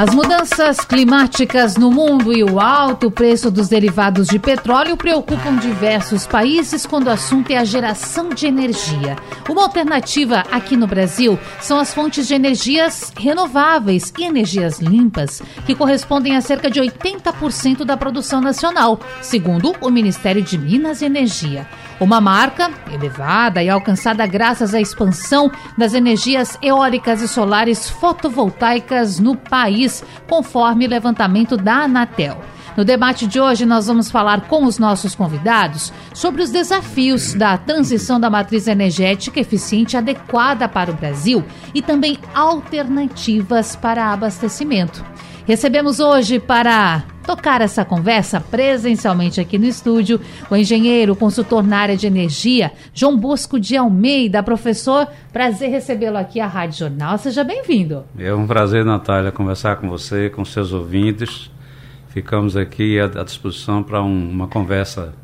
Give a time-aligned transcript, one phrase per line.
[0.00, 6.26] as mudanças climáticas no mundo e o alto preço dos derivados de petróleo preocupam diversos
[6.26, 9.14] países quando o assunto é a geração de energia.
[9.46, 15.74] Uma alternativa aqui no Brasil são as fontes de energias renováveis e energias limpas, que
[15.74, 21.68] correspondem a cerca de 80% da produção nacional, segundo o Ministério de Minas e Energia.
[22.00, 29.36] Uma marca elevada e alcançada graças à expansão das energias eólicas e solares fotovoltaicas no
[29.36, 32.40] país, conforme levantamento da Anatel.
[32.74, 37.58] No debate de hoje, nós vamos falar com os nossos convidados sobre os desafios da
[37.58, 45.04] transição da matriz energética eficiente adequada para o Brasil e também alternativas para abastecimento.
[45.46, 51.96] Recebemos hoje para tocar essa conversa presencialmente aqui no estúdio o engenheiro, consultor na área
[51.96, 54.42] de energia, João Bosco de Almeida.
[54.42, 57.18] Professor, prazer recebê-lo aqui à Rádio Jornal.
[57.18, 58.04] Seja bem-vindo.
[58.18, 61.50] É um prazer, Natália, conversar com você, com seus ouvintes.
[62.08, 65.14] Ficamos aqui à disposição para um, uma conversa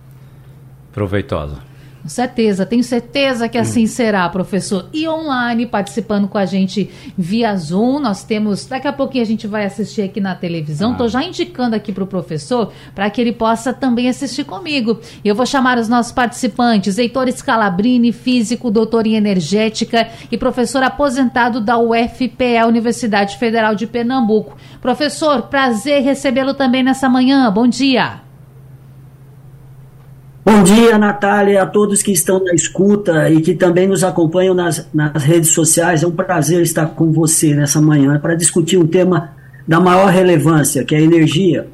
[0.92, 1.66] proveitosa.
[2.07, 3.89] Com certeza, tenho certeza que assim hum.
[3.89, 4.89] será, professor.
[4.93, 8.65] E online, participando com a gente via Zoom, nós temos.
[8.65, 10.93] Daqui a pouquinho a gente vai assistir aqui na televisão.
[10.93, 11.11] Estou ah.
[11.11, 15.01] já indicando aqui para o professor para que ele possa também assistir comigo.
[15.25, 21.61] Eu vou chamar os nossos participantes: Heitor Scalabrini, físico, doutor em energética e professor aposentado
[21.61, 24.57] da UFPE, Universidade Federal de Pernambuco.
[24.81, 27.51] Professor, prazer recebê-lo também nessa manhã.
[27.51, 28.26] Bom dia.
[30.49, 34.89] Bom dia, Natália, a todos que estão na escuta e que também nos acompanham nas,
[34.95, 36.05] nas redes sociais.
[36.05, 39.33] É um prazer estar com você nessa manhã para discutir um tema
[39.67, 41.67] da maior relevância, que é a energia.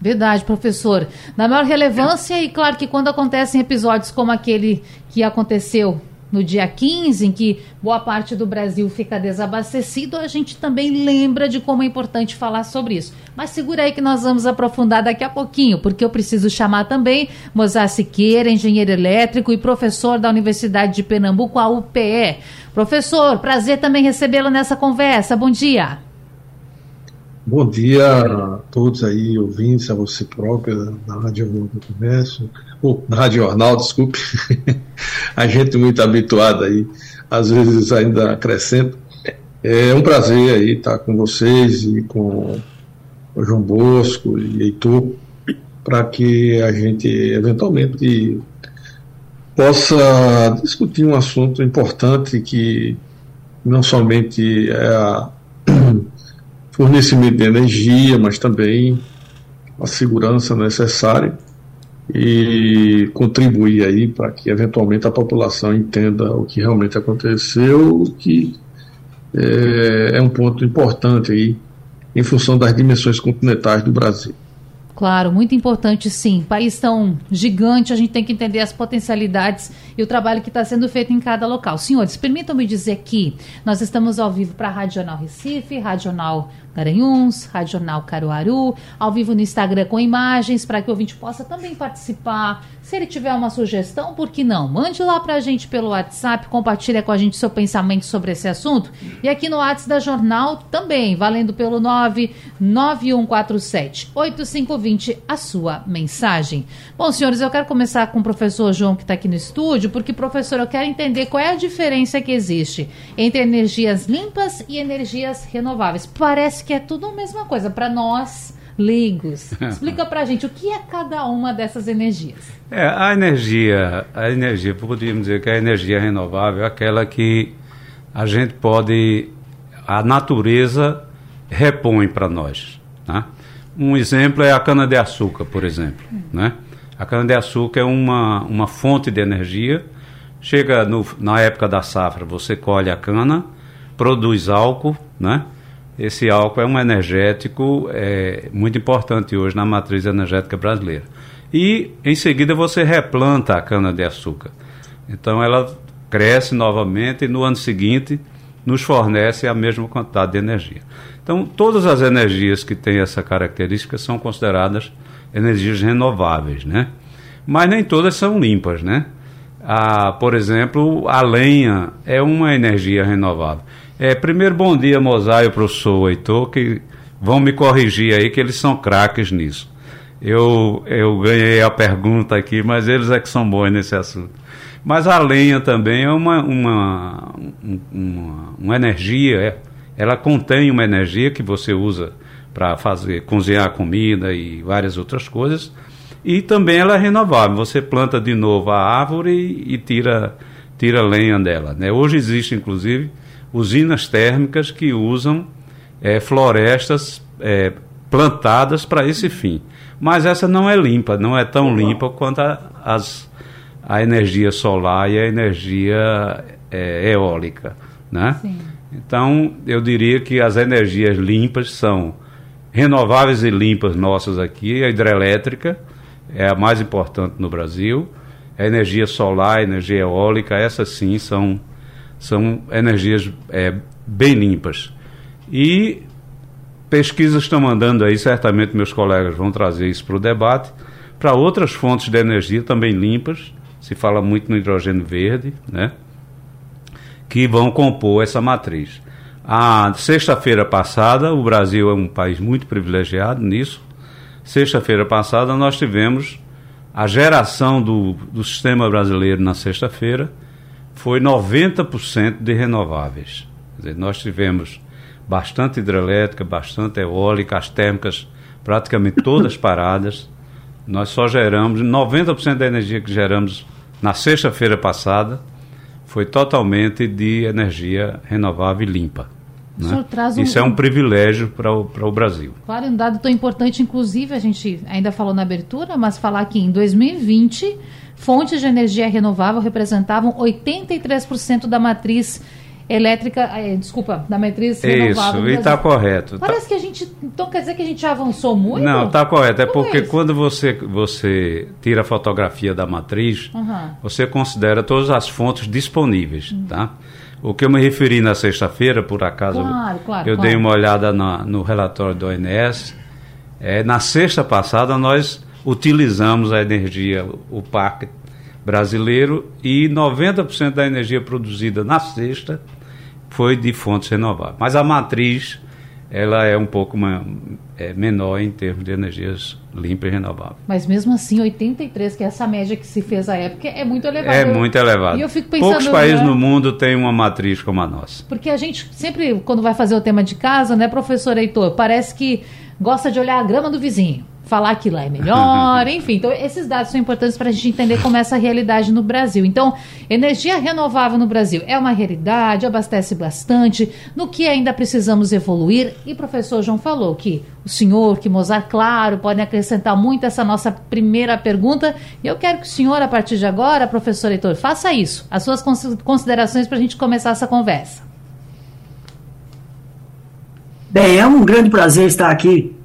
[0.00, 1.06] Verdade, professor.
[1.36, 6.66] Da maior relevância, e claro que quando acontecem episódios como aquele que aconteceu no dia
[6.66, 11.82] 15, em que boa parte do Brasil fica desabastecido, a gente também lembra de como
[11.82, 13.14] é importante falar sobre isso.
[13.34, 17.28] Mas segura aí que nós vamos aprofundar daqui a pouquinho, porque eu preciso chamar também
[17.54, 22.38] Mozart Siqueira, engenheiro elétrico e professor da Universidade de Pernambuco, a UPE.
[22.74, 25.36] Professor, prazer também recebê-lo nessa conversa.
[25.36, 26.07] Bom dia.
[27.50, 30.74] Bom dia a todos aí, ouvintes, a você própria,
[31.06, 32.50] da Rádio do Comércio,
[32.82, 34.18] ou na Rádio Jornal, desculpe.
[35.34, 36.86] a gente muito habituado aí,
[37.30, 38.98] às vezes ainda acrescenta.
[39.62, 42.60] É um prazer aí estar com vocês e com
[43.34, 45.12] o João Bosco e Heitor,
[45.82, 48.42] para que a gente eventualmente
[49.56, 52.94] possa discutir um assunto importante que
[53.64, 55.30] não somente é a
[56.78, 59.00] fornecimento de energia, mas também
[59.80, 61.36] a segurança necessária
[62.14, 68.54] e contribuir aí para que eventualmente a população entenda o que realmente aconteceu, que
[69.34, 71.56] é, é um ponto importante aí
[72.14, 74.34] em função das dimensões continentais do Brasil.
[74.98, 76.44] Claro, muito importante sim.
[76.48, 80.64] País tão gigante, a gente tem que entender as potencialidades e o trabalho que está
[80.64, 81.78] sendo feito em cada local.
[81.78, 86.50] Senhores, permitam-me dizer que nós estamos ao vivo para a Rádio Jornal Recife, Rádio Jornal
[86.74, 91.42] Garanhuns, Rádio Jornal Caruaru, ao vivo no Instagram com imagens, para que o ouvinte possa
[91.44, 92.64] também participar.
[92.82, 94.68] Se ele tiver uma sugestão, por que não?
[94.68, 98.48] Mande lá para a gente pelo WhatsApp, compartilha com a gente seu pensamento sobre esse
[98.48, 98.90] assunto.
[99.22, 106.66] E aqui no WhatsApp da Jornal também, valendo pelo 99147 8520 a sua mensagem.
[106.96, 110.12] Bom, senhores, eu quero começar com o professor João que está aqui no estúdio, porque,
[110.12, 115.44] professor, eu quero entender qual é a diferença que existe entre energias limpas e energias
[115.44, 116.06] renováveis.
[116.06, 119.52] Parece que é tudo a mesma coisa para nós leigos.
[119.60, 122.50] Explica para a gente o que é cada uma dessas energias.
[122.70, 127.54] É, a energia, a energia, poderíamos dizer que a energia renovável é aquela que
[128.14, 129.28] a gente pode,
[129.86, 131.04] a natureza
[131.48, 132.80] repõe para nós.
[133.06, 133.24] Né?
[133.78, 136.04] Um exemplo é a cana-de-açúcar, por exemplo.
[136.32, 136.52] Né?
[136.98, 139.84] A cana-de-açúcar é uma, uma fonte de energia.
[140.40, 143.44] Chega no, na época da safra, você colhe a cana,
[143.96, 145.44] produz álcool, né?
[145.98, 151.04] Esse álcool é um energético é, muito importante hoje na matriz energética brasileira.
[151.52, 154.50] E em seguida você replanta a cana-de-açúcar.
[155.08, 155.76] Então ela
[156.08, 158.20] cresce novamente e no ano seguinte
[158.64, 160.82] nos fornece a mesma quantidade de energia.
[161.22, 164.92] Então todas as energias que têm essa característica são consideradas
[165.34, 166.88] energias renováveis, né?
[167.46, 169.06] Mas nem todas são limpas, né?
[169.70, 173.62] a, por exemplo, a lenha é uma energia renovável.
[174.00, 176.80] É, primeiro, bom dia, Mosaico e o professor Heitor, que
[177.20, 179.68] vão me corrigir aí, que eles são craques nisso.
[180.22, 184.30] Eu, eu ganhei a pergunta aqui, mas eles é que são bons nesse assunto.
[184.84, 187.34] Mas a lenha também é uma, uma,
[187.92, 189.56] uma, uma energia, é,
[189.96, 192.12] ela contém uma energia que você usa
[192.54, 195.72] para fazer cozinhar comida e várias outras coisas.
[196.24, 197.56] E também ela é renovável.
[197.56, 200.36] Você planta de novo a árvore e, e tira
[200.78, 201.74] tira lenha dela.
[201.76, 201.90] Né?
[201.90, 203.10] Hoje existe inclusive
[203.52, 205.46] usinas térmicas que usam
[206.00, 207.72] é, florestas é,
[208.10, 209.60] plantadas para esse fim.
[210.00, 213.30] Mas essa não é limpa, não é tão limpa quanto a, as,
[213.82, 217.76] a energia solar e a energia é, eólica.
[218.10, 218.36] Né?
[218.92, 222.14] Então, eu diria que as energias limpas são
[222.70, 225.78] renováveis e limpas nossas aqui, a hidrelétrica
[226.34, 228.08] é a mais importante no Brasil,
[228.58, 231.60] a energia solar, a energia eólica, essas sim são,
[232.18, 233.74] são energias é,
[234.06, 234.92] bem limpas.
[235.50, 236.02] E
[236.90, 240.72] pesquisas estão andando aí, certamente meus colegas vão trazer isso para o debate,
[241.18, 245.92] para outras fontes de energia também limpas, se fala muito no hidrogênio verde, né?
[247.28, 249.02] que vão compor essa matriz.
[249.44, 253.82] A sexta-feira passada, o Brasil é um país muito privilegiado nisso.
[254.44, 256.38] Sexta-feira passada, nós tivemos
[256.92, 260.32] a geração do, do sistema brasileiro na sexta-feira
[260.98, 263.46] foi 90% de renováveis.
[263.78, 264.80] Dizer, nós tivemos
[265.28, 268.26] bastante hidrelétrica, bastante eólica, as térmicas
[268.64, 270.28] praticamente todas paradas.
[270.84, 273.64] Nós só geramos 90% da energia que geramos
[274.02, 275.40] na sexta-feira passada
[276.04, 279.28] foi totalmente de energia renovável e limpa.
[279.78, 280.04] Né?
[280.36, 282.52] Um, Isso é um privilégio para o, o Brasil.
[282.66, 286.58] Claro, um dado tão importante, inclusive, a gente ainda falou na abertura, mas falar que
[286.58, 287.78] em 2020,
[288.18, 292.42] fontes de energia renovável representavam 83% da matriz
[292.88, 295.42] elétrica, é, desculpa, da matriz renovável.
[295.42, 296.38] Isso, e está correto.
[296.38, 296.68] Parece tá...
[296.68, 298.82] que a gente, então quer dizer que a gente avançou muito?
[298.84, 299.62] Não, está correto.
[299.62, 303.90] É Como porque é quando você, você tira a fotografia da matriz, uhum.
[304.02, 306.66] você considera todas as fontes disponíveis, uhum.
[306.66, 306.90] tá?
[307.42, 310.50] O que eu me referi na sexta-feira, por acaso, claro, claro, eu claro.
[310.50, 312.96] dei uma olhada na, no relatório do ONS.
[313.60, 318.08] É, na sexta passada, nós utilizamos a energia, o parque
[318.64, 322.60] brasileiro, e 90% da energia produzida na sexta
[323.30, 324.56] foi de fontes renováveis.
[324.58, 325.60] Mas a matriz
[326.10, 327.24] ela é um pouco uma,
[327.76, 330.56] é, menor em termos de energias limpas e renováveis.
[330.66, 334.06] Mas mesmo assim, 83, que é essa média que se fez à época, é muito
[334.06, 334.36] elevada.
[334.36, 335.18] É muito elevada.
[335.18, 336.26] E eu fico pensando, Poucos países né?
[336.26, 338.24] no mundo têm uma matriz como a nossa.
[338.26, 342.14] Porque a gente sempre, quando vai fazer o tema de casa, né, professor Heitor, parece
[342.14, 342.42] que
[342.80, 346.14] gosta de olhar a grama do vizinho falar que lá é melhor, enfim.
[346.14, 349.44] Então, esses dados são importantes para a gente entender como é essa realidade no Brasil.
[349.44, 349.74] Então,
[350.08, 355.94] energia renovável no Brasil é uma realidade, abastece bastante, no que ainda precisamos evoluir.
[356.06, 360.42] E o professor João falou que o senhor, que Mozart, claro, podem acrescentar muito essa
[360.42, 361.94] nossa primeira pergunta.
[362.24, 365.42] E eu quero que o senhor, a partir de agora, professor Heitor, faça isso, as
[365.42, 365.62] suas
[366.02, 368.02] considerações para a gente começar essa conversa.
[370.88, 372.77] Bem, é um grande prazer estar aqui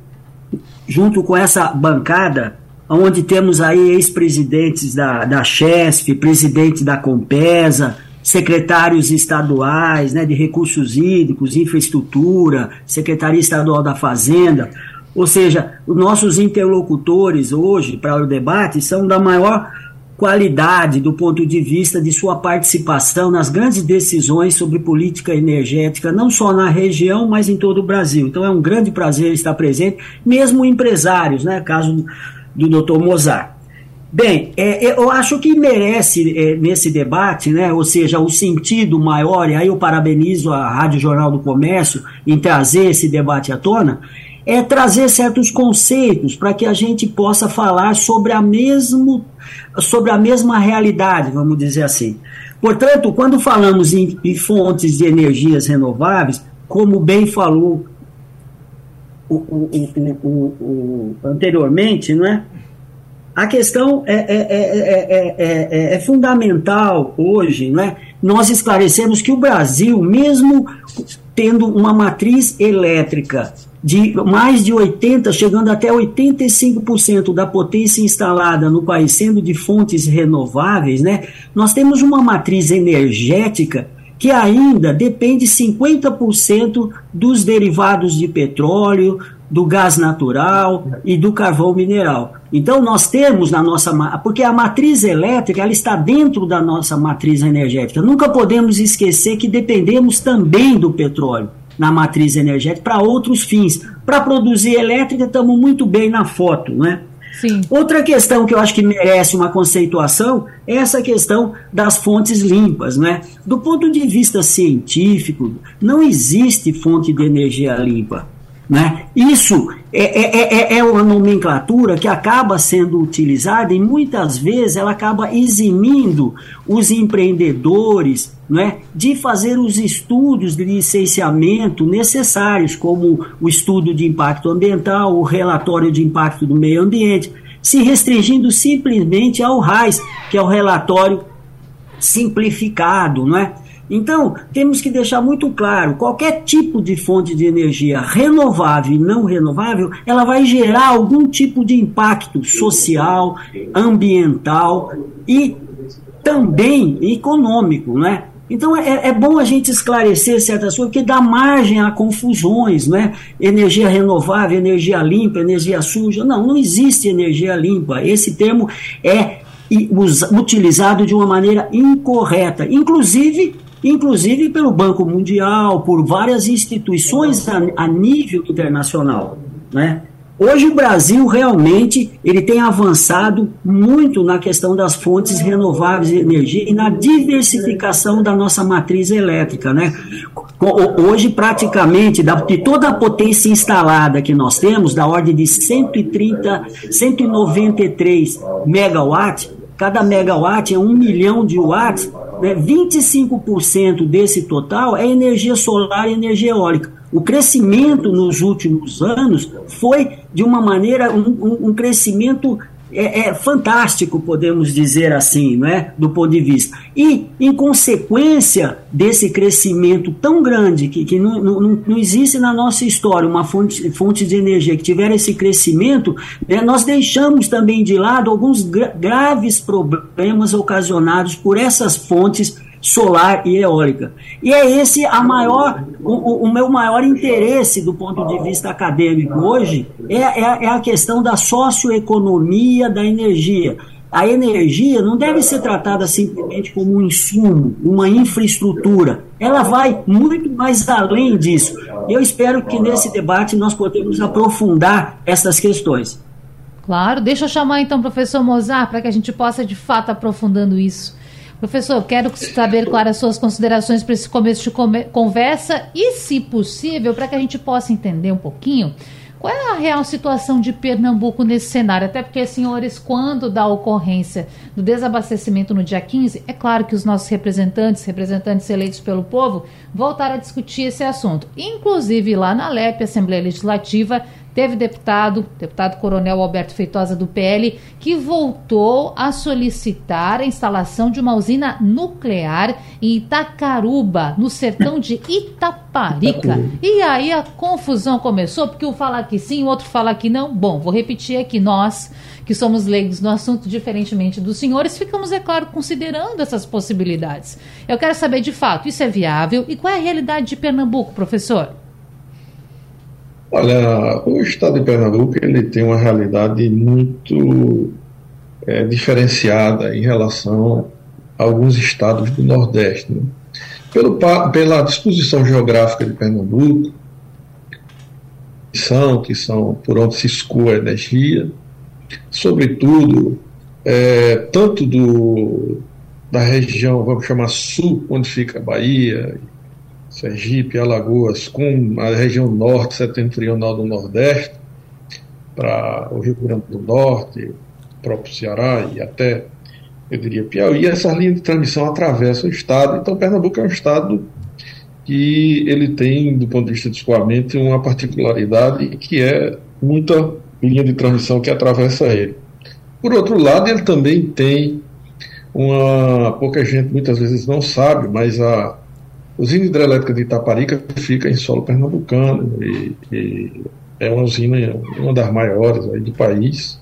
[0.88, 2.57] junto com essa bancada,
[2.89, 10.95] onde temos aí ex-presidentes da, da Chesf, presidente da Compesa, secretários estaduais né, de recursos
[10.95, 14.69] hídricos, infraestrutura, Secretaria Estadual da Fazenda.
[15.16, 19.69] Ou seja, os nossos interlocutores hoje para o debate são da maior
[20.18, 26.30] qualidade do ponto de vista de sua participação nas grandes decisões sobre política energética, não
[26.30, 28.28] só na região, mas em todo o Brasil.
[28.28, 31.60] Então é um grande prazer estar presente, mesmo empresários, né?
[31.62, 32.06] Caso
[32.56, 33.00] do Dr.
[33.00, 33.54] Mozart.
[34.16, 39.50] Bem, é, eu acho que merece é, nesse debate, né, ou seja, o sentido maior,
[39.50, 44.02] e aí eu parabenizo a Rádio Jornal do Comércio em trazer esse debate à tona,
[44.45, 49.26] é trazer certos conceitos para que a gente possa falar sobre a, mesmo,
[49.80, 52.19] sobre a mesma realidade, vamos dizer assim.
[52.59, 57.85] Portanto, quando falamos em, em fontes de energias renováveis, como bem falou
[59.30, 59.69] o, o,
[60.23, 62.44] o, anteriormente, não é?
[63.35, 67.97] A questão é, é, é, é, fundamental hoje, não é?
[68.21, 70.68] Nós esclarecemos que o Brasil, mesmo
[71.35, 78.83] tendo uma matriz elétrica de mais de 80%, chegando até 85% da potência instalada no
[78.83, 83.87] país sendo de fontes renováveis, né, nós temos uma matriz energética
[84.18, 89.19] que ainda depende 50% dos derivados de petróleo,
[89.54, 92.33] do gás natural e do carvão mineral.
[92.52, 93.94] Então nós temos na nossa
[94.24, 98.02] porque a matriz elétrica ela está dentro da nossa matriz energética.
[98.02, 103.80] Nunca podemos esquecer que dependemos também do petróleo na matriz energética para outros fins.
[104.04, 107.02] Para produzir elétrica estamos muito bem na foto, né?
[107.40, 107.62] Sim.
[107.69, 112.98] Outra questão que eu acho que merece uma conceituação é essa questão das fontes limpas.
[112.98, 113.22] Né?
[113.45, 118.32] Do ponto de vista científico, não existe fonte de energia limpa.
[118.70, 119.08] Né?
[119.14, 124.92] Isso é, é, é, é, uma nomenclatura que acaba sendo utilizada e muitas vezes ela
[124.92, 126.34] acaba eximindo
[126.66, 134.50] os empreendedores né, de fazer os estudos de licenciamento necessários, como o estudo de impacto
[134.50, 140.02] ambiental, o relatório de impacto do meio ambiente, se restringindo simplesmente ao RAIS,
[140.32, 141.24] que é o relatório
[142.00, 143.54] simplificado, não é?
[143.94, 149.23] Então, temos que deixar muito claro: qualquer tipo de fonte de energia renovável e não
[149.23, 153.35] renovável, ela vai gerar algum tipo de impacto social,
[153.73, 154.92] ambiental
[155.28, 155.56] e
[156.23, 158.23] também econômico, né?
[158.50, 163.14] Então é, é, bom a gente esclarecer certas coisas, porque dá margem a confusões, né?
[163.40, 166.26] Energia renovável, energia limpa, energia suja.
[166.26, 168.04] Não, não existe energia limpa.
[168.04, 168.68] Esse termo
[169.04, 169.44] é
[170.31, 172.68] utilizado de uma maneira incorreta.
[172.69, 179.37] Inclusive, inclusive pelo Banco Mundial, por várias instituições a, a nível internacional.
[179.71, 180.04] Né?
[180.37, 186.68] Hoje o Brasil realmente ele tem avançado muito na questão das fontes renováveis de energia
[186.68, 189.94] e na diversificação da nossa matriz elétrica, né?
[190.97, 198.42] Hoje praticamente de toda a potência instalada que nós temos, da ordem de 130, 193
[198.66, 202.11] megawatts, cada megawatt é um milhão de watts,
[202.44, 206.92] né, 25% desse total é energia solar e energia eólica.
[207.09, 212.59] O crescimento nos últimos anos foi de uma maneira, um, um crescimento
[212.94, 215.94] é, é, fantástico, podemos dizer assim, não é?
[215.97, 216.78] do ponto de vista.
[216.95, 222.85] E, em consequência desse crescimento tão grande, que, que não, não, não existe na nossa
[222.85, 226.16] história uma fonte, fonte de energia que tiver esse crescimento,
[226.47, 233.47] né, nós deixamos também de lado alguns gra graves problemas ocasionados por essas fontes solar
[233.47, 234.11] e eólica.
[234.44, 239.40] E é esse a maior, o, o meu maior interesse do ponto de vista acadêmico
[239.40, 243.78] hoje é, é, é a questão da socioeconomia da energia.
[244.11, 249.23] A energia não deve ser tratada simplesmente como um insumo, uma infraestrutura.
[249.40, 251.75] Ela vai muito mais além disso.
[252.07, 256.21] Eu espero que nesse debate nós podemos aprofundar essas questões.
[256.85, 260.11] Claro, deixa eu chamar então o professor Mozart para que a gente possa de fato
[260.11, 261.16] aprofundando isso.
[261.64, 267.14] Professor, quero saber quais as suas considerações para esse começo de conversa e, se possível,
[267.14, 268.94] para que a gente possa entender um pouquinho
[269.44, 272.08] qual é a real situação de Pernambuco nesse cenário?
[272.08, 277.04] Até porque, senhores, quando da ocorrência do desabastecimento no dia 15, é claro que os
[277.04, 281.46] nossos representantes, representantes eleitos pelo povo, voltaram a discutir esse assunto.
[281.58, 288.16] Inclusive, lá na LEP, Assembleia Legislativa, Teve deputado, deputado Coronel Alberto Feitosa do PL, que
[288.16, 296.60] voltou a solicitar a instalação de uma usina nuclear em Itacaruba, no sertão de Itaparica.
[296.81, 300.54] E aí a confusão começou, porque um fala que sim, o outro fala que não.
[300.54, 302.12] Bom, vou repetir aqui, nós
[302.45, 307.57] que somos leigos no assunto, diferentemente dos senhores, ficamos, é claro, considerando essas possibilidades.
[307.88, 309.66] Eu quero saber de fato, isso é viável?
[309.68, 311.82] E qual é a realidade de Pernambuco, professor?
[313.56, 317.94] Olha, o estado de Pernambuco ele tem uma realidade muito
[318.66, 320.88] é, diferenciada em relação
[321.38, 323.12] a alguns estados do Nordeste.
[323.14, 323.22] Né?
[323.94, 324.18] Pelo,
[324.52, 326.95] pela disposição geográfica de Pernambuco,
[328.72, 331.52] que são, que são por onde se escoa a energia,
[332.31, 333.38] sobretudo,
[333.86, 335.78] é, tanto do,
[336.31, 339.40] da região, vamos chamar sul, onde fica a Bahia,
[340.14, 344.56] Sergipe, Alagoas, com a região norte setentrional do Nordeste,
[345.56, 347.52] para o Rio Grande do Norte,
[348.02, 349.46] próprio Ceará e até,
[350.12, 352.98] eu diria, Piauí, essa linha de transmissão atravessa o estado.
[352.98, 354.24] Então, Pernambuco é um estado
[355.04, 360.84] que ele tem, do ponto de vista de escoamento, uma particularidade que é muita linha
[360.84, 362.36] de transmissão que atravessa ele.
[363.02, 364.82] Por outro lado, ele também tem
[365.54, 366.34] uma.
[366.34, 368.78] pouca gente muitas vezes não sabe, mas a
[369.37, 373.63] usina hidrelétrica de Itaparica fica em solo pernambucano e, e
[373.99, 376.80] é uma usina, uma das maiores aí do país,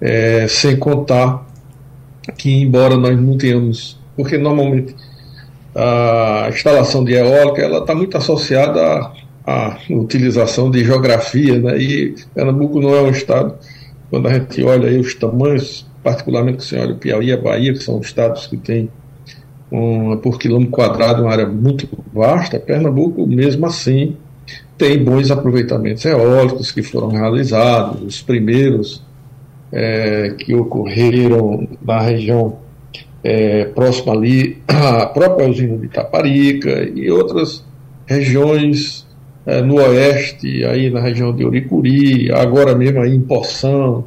[0.00, 1.46] é, sem contar
[2.36, 4.94] que, embora nós não tenhamos, porque normalmente
[5.74, 9.12] a instalação de eólica ela está muito associada a,
[9.46, 11.78] a utilização de geografia, né?
[11.78, 13.54] E Pernambuco não é um estado,
[14.10, 17.36] quando a gente olha aí os tamanhos, particularmente que você olha o Piauí e a
[17.36, 18.90] Bahia, que são estados que têm
[19.70, 24.16] um, por quilômetro quadrado uma área muito vasta, Pernambuco, mesmo assim,
[24.76, 29.02] tem bons aproveitamentos eólicos que foram realizados, os primeiros
[29.72, 32.58] é, que ocorreram na região
[33.22, 37.64] é, próxima ali à própria usina de Itaparica e outras
[38.06, 39.06] regiões
[39.44, 44.04] é, no oeste, aí na região de Uricuri, agora mesmo aí em Poção.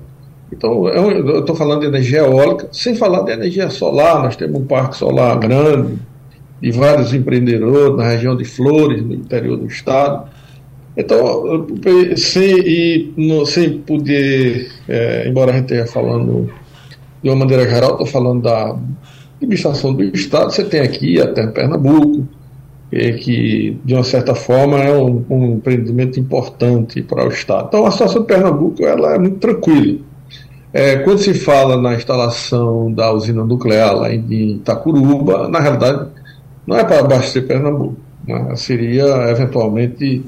[0.51, 4.65] Então, eu estou falando de energia eólica, sem falar de energia solar, nós temos um
[4.65, 5.97] parque solar grande,
[6.61, 10.29] de vários empreendedores na região de Flores, no interior do estado.
[10.95, 11.67] Então,
[12.17, 16.51] sem, e, no, sem poder, é, embora a gente esteja falando
[17.23, 18.77] de uma maneira geral, estou falando da
[19.41, 22.27] administração do Estado, você tem aqui até Pernambuco,
[22.91, 27.67] que de uma certa forma é um, um, empreendimento importante para o Estado.
[27.69, 29.99] Então a situação de Pernambuco ela é muito tranquila.
[30.73, 36.07] É, quando se fala na instalação da usina nuclear lá em Itacuruba, na realidade
[36.65, 38.55] não é para abastecer Pernambuco, né?
[38.55, 40.23] seria eventualmente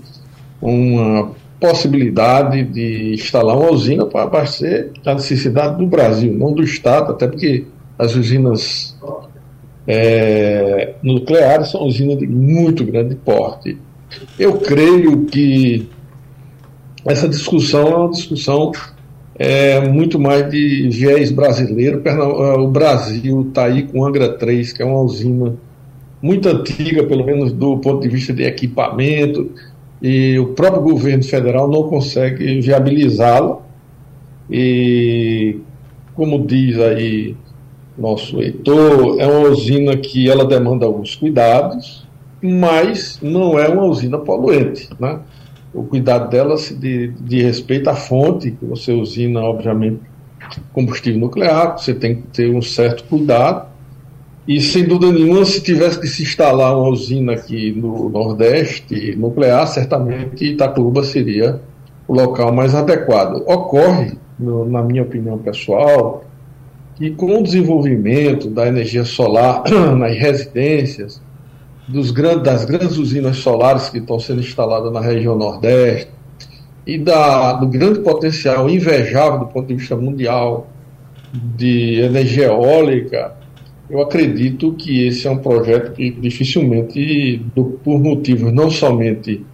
[0.61, 7.11] uma possibilidade de instalar uma usina para abastecer a necessidade do Brasil, não do Estado,
[7.11, 7.65] até porque
[7.97, 8.97] as usinas
[9.87, 13.77] é, nucleares são usinas de muito grande porte.
[14.37, 15.87] Eu creio que
[17.05, 18.71] essa discussão é uma discussão
[19.35, 22.01] é, muito mais de viés brasileiro.
[22.59, 25.55] O Brasil está aí com Angra 3, que é uma usina
[26.21, 29.51] muito antiga, pelo menos do ponto de vista de equipamento,
[30.01, 33.59] e o próprio governo federal não consegue viabilizá-la.
[34.49, 35.57] E,
[36.15, 37.35] como diz aí
[37.97, 42.05] nosso Heitor, é uma usina que ela demanda alguns cuidados,
[42.41, 44.89] mas não é uma usina poluente.
[44.99, 45.19] Né?
[45.73, 50.01] O cuidado dela de, de respeito à fonte, que você usina, obviamente,
[50.71, 53.67] combustível nuclear, você tem que ter um certo cuidado.
[54.47, 59.65] E sem dúvida nenhuma, se tivesse que se instalar uma usina aqui no Nordeste nuclear,
[59.67, 61.61] certamente Itatuba seria
[62.07, 63.41] o local mais adequado.
[63.47, 66.25] Ocorre, no, na minha opinião pessoal,
[66.95, 69.63] que com o desenvolvimento da energia solar
[69.97, 71.21] nas residências,
[71.87, 76.11] dos grandes, das grandes usinas solares que estão sendo instaladas na região Nordeste,
[76.85, 80.67] e da, do grande potencial invejável do ponto de vista mundial
[81.33, 83.35] de energia eólica,
[83.89, 89.45] eu acredito que esse é um projeto que dificilmente, do, por motivos não somente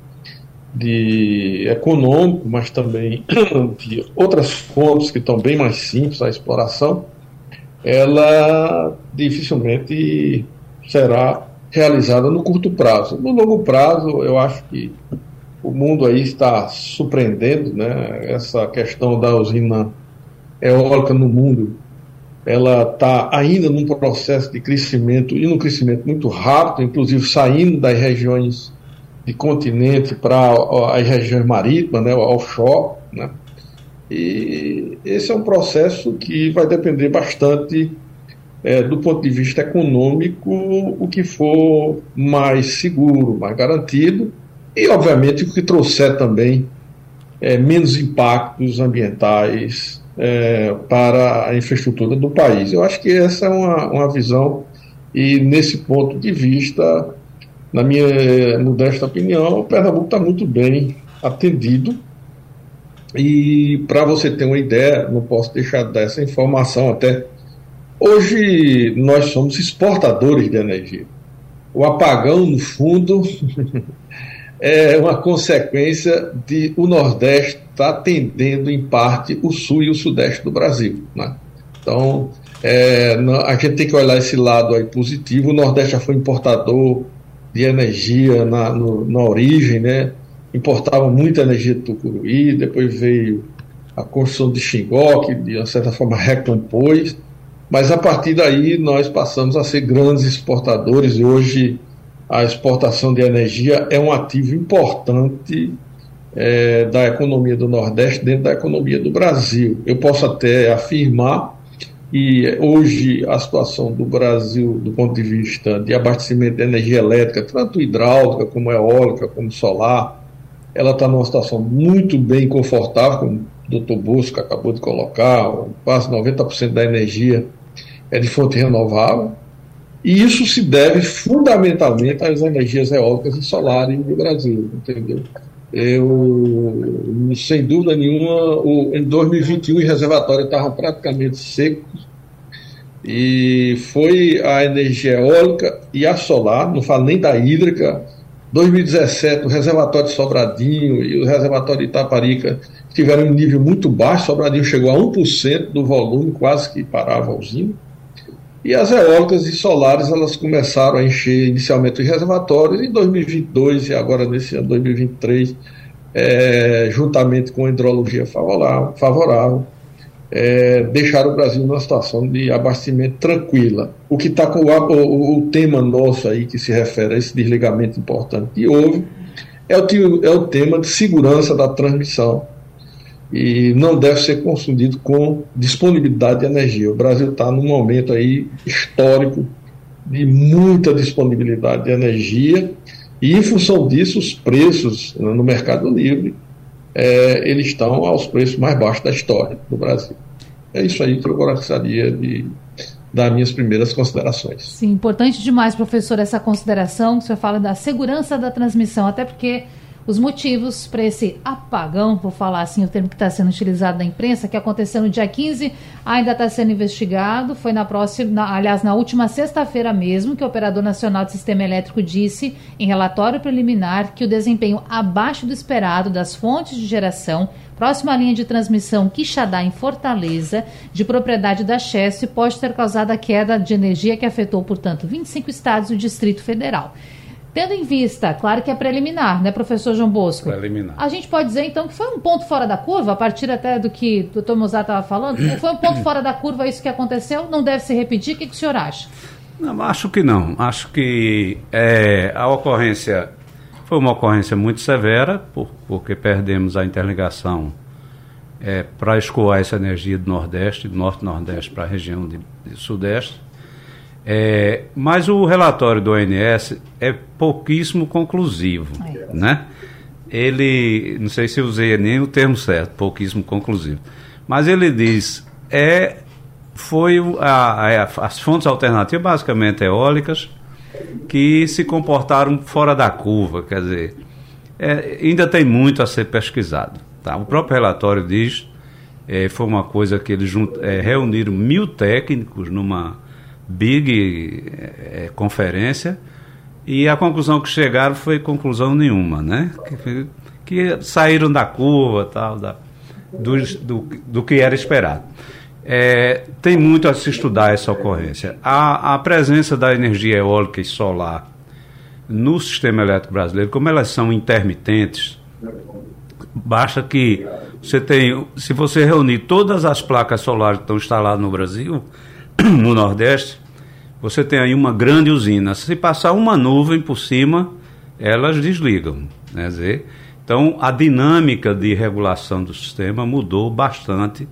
[0.74, 3.24] de econômico, mas também
[3.78, 7.06] de outras fontes que estão bem mais simples à exploração,
[7.84, 10.46] ela dificilmente
[10.88, 13.18] será realizada no curto prazo.
[13.18, 14.92] No longo prazo, eu acho que
[15.62, 18.32] o mundo aí está surpreendendo, né?
[18.32, 19.90] Essa questão da usina
[20.62, 21.78] eólica no mundo,
[22.46, 27.98] ela está ainda num processo de crescimento e num crescimento muito rápido, inclusive saindo das
[27.98, 28.74] regiões
[29.26, 30.54] de continente para
[30.94, 32.16] as regiões marítimas, né?
[32.16, 33.30] Offshore, né?
[34.10, 37.92] E esse é um processo que vai depender bastante
[38.64, 40.52] é, do ponto de vista econômico,
[41.00, 44.34] o que for mais seguro, mais garantido,
[44.76, 46.68] e obviamente o que trouxer também
[47.42, 52.74] é, menos impactos ambientais é, para a infraestrutura do país.
[52.74, 54.66] Eu acho que essa é uma, uma visão,
[55.16, 57.16] e nesse ponto de vista,
[57.72, 61.98] na minha modesta opinião, o Pernambuco está muito bem atendido
[63.16, 67.26] e para você ter uma ideia, não posso deixar dessa informação até.
[68.00, 71.06] Hoje nós somos exportadores de energia.
[71.74, 73.22] O apagão, no fundo,
[74.60, 79.94] é uma consequência de o Nordeste estar tá atendendo, em parte, o Sul e o
[79.94, 81.04] Sudeste do Brasil.
[81.14, 81.36] Né?
[81.82, 82.30] Então,
[82.64, 85.50] é, a gente tem que olhar esse lado aí positivo.
[85.50, 87.04] O Nordeste já foi importador
[87.54, 90.14] de energia na, no, na origem, né?
[90.54, 93.44] importava muita energia de Tucuruí, depois veio
[93.96, 97.18] a construção de Xingó, que de certa forma recompôs,
[97.70, 101.80] mas a partir daí nós passamos a ser grandes exportadores e hoje
[102.28, 105.74] a exportação de energia é um ativo importante
[106.36, 109.82] é, da economia do Nordeste dentro da economia do Brasil.
[109.86, 111.60] Eu posso até afirmar
[112.12, 117.44] que hoje a situação do Brasil, do ponto de vista de abastecimento de energia elétrica,
[117.44, 120.24] tanto hidráulica como eólica, como solar,
[120.74, 123.96] ela está numa situação muito bem confortável, como o Dr.
[123.96, 125.52] Busco acabou de colocar,
[125.84, 127.46] quase 90% da energia
[128.12, 129.34] é de fonte renovável.
[130.04, 135.20] E isso se deve fundamentalmente às energias eólicas e solares do Brasil, entendeu?
[135.72, 142.08] Eu, sem dúvida nenhuma, o, em 2021 os reservatórios estavam praticamente secos
[143.04, 148.04] e foi a energia eólica e a solar, não falo nem da hídrica.
[148.52, 152.60] 2017, o reservatório de Sobradinho e o reservatório de Itaparica
[152.92, 157.36] tiveram um nível muito baixo, Sobradinho chegou a 1% do volume, quase que parava a
[157.36, 157.74] usina.
[158.64, 163.94] E as eólicas e solares elas começaram a encher inicialmente os reservatórios em 2022 e
[163.94, 165.56] agora nesse ano 2023,
[166.14, 169.66] é, juntamente com a hidrologia favorável, favorável
[170.32, 173.94] é, deixaram o Brasil numa situação de abastecimento tranquila.
[174.10, 177.36] O que está com o, o, o, tema nosso aí que se refere a esse
[177.36, 179.06] desligamento importante que houve
[179.68, 182.46] é o, é o tema de segurança da transmissão
[183.32, 186.92] e não deve ser confundido com disponibilidade de energia.
[186.92, 189.46] O Brasil está num momento aí histórico
[190.06, 192.74] de muita disponibilidade de energia
[193.22, 196.34] e, em função disso, os preços no mercado livre
[196.96, 200.16] é, eles estão aos preços mais baixos da história do Brasil.
[200.74, 202.46] É isso aí que eu gostaria de
[203.14, 204.68] dar minhas primeiras considerações.
[204.70, 209.26] Sim, importante demais, professor, essa consideração que o senhor fala da segurança da transmissão, até
[209.26, 209.64] porque
[210.10, 214.04] os motivos para esse apagão, vou falar assim o termo que está sendo utilizado na
[214.04, 215.72] imprensa, que aconteceu no dia 15,
[216.04, 217.54] ainda está sendo investigado.
[217.54, 221.64] Foi na próxima, na, aliás, na última sexta-feira mesmo, que o Operador Nacional de Sistema
[221.64, 227.48] Elétrico disse, em relatório preliminar, que o desempenho abaixo do esperado das fontes de geração
[227.76, 233.12] próxima à linha de transmissão Quixadá, em Fortaleza, de propriedade da Chesse, pode ter causado
[233.12, 236.96] a queda de energia que afetou, portanto, 25 estados e o Distrito Federal.
[237.54, 240.50] Tendo em vista, claro que é preliminar, né, professor João Bosco?
[240.50, 240.96] Preliminar.
[240.98, 243.80] A gente pode dizer, então, que foi um ponto fora da curva, a partir até
[243.80, 245.38] do que o doutor Mozart estava falando?
[245.60, 247.50] Foi um ponto fora da curva isso que aconteceu?
[247.50, 248.36] Não deve se repetir?
[248.36, 249.10] O que, que o senhor acha?
[249.60, 250.56] Não, acho que não.
[250.58, 253.30] Acho que é, a ocorrência
[253.86, 257.74] foi uma ocorrência muito severa, por, porque perdemos a interligação
[258.62, 263.42] é, para escoar essa energia do Nordeste, do Norte-Nordeste para a região de, de Sudeste.
[264.32, 269.34] É, mas o relatório do ONS é pouquíssimo conclusivo, é.
[269.34, 269.66] né?
[270.30, 274.00] Ele, não sei se usei nem o termo certo, pouquíssimo conclusivo,
[274.48, 276.18] mas ele diz é
[276.76, 280.48] foi a, a, as fontes alternativas, basicamente eólicas,
[281.28, 284.16] que se comportaram fora da curva, quer dizer,
[284.78, 287.00] é, ainda tem muito a ser pesquisado.
[287.24, 287.36] Tá?
[287.36, 288.70] O próprio relatório diz,
[289.28, 293.18] é, foi uma coisa que eles junt, é, reuniram mil técnicos numa
[293.70, 296.18] big é, conferência
[296.88, 299.70] e a conclusão que chegaram foi conclusão nenhuma, né?
[300.04, 300.26] Que,
[300.66, 302.76] que saíram da curva tal, da,
[303.32, 305.24] do, do, do que era esperado.
[305.86, 308.58] É, tem muito a se estudar essa ocorrência.
[308.64, 311.50] A, a presença da energia eólica e solar
[312.28, 315.40] no sistema elétrico brasileiro, como elas são intermitentes,
[316.54, 317.46] basta que
[317.82, 322.04] você tenha, se você reunir todas as placas solares que estão instaladas no Brasil,
[322.64, 323.60] no Nordeste,
[324.22, 325.74] você tem aí uma grande usina.
[325.74, 327.72] Se passar uma nuvem por cima,
[328.20, 329.28] elas desligam.
[329.54, 329.70] Né?
[330.44, 334.48] Então, a dinâmica de regulação do sistema mudou bastante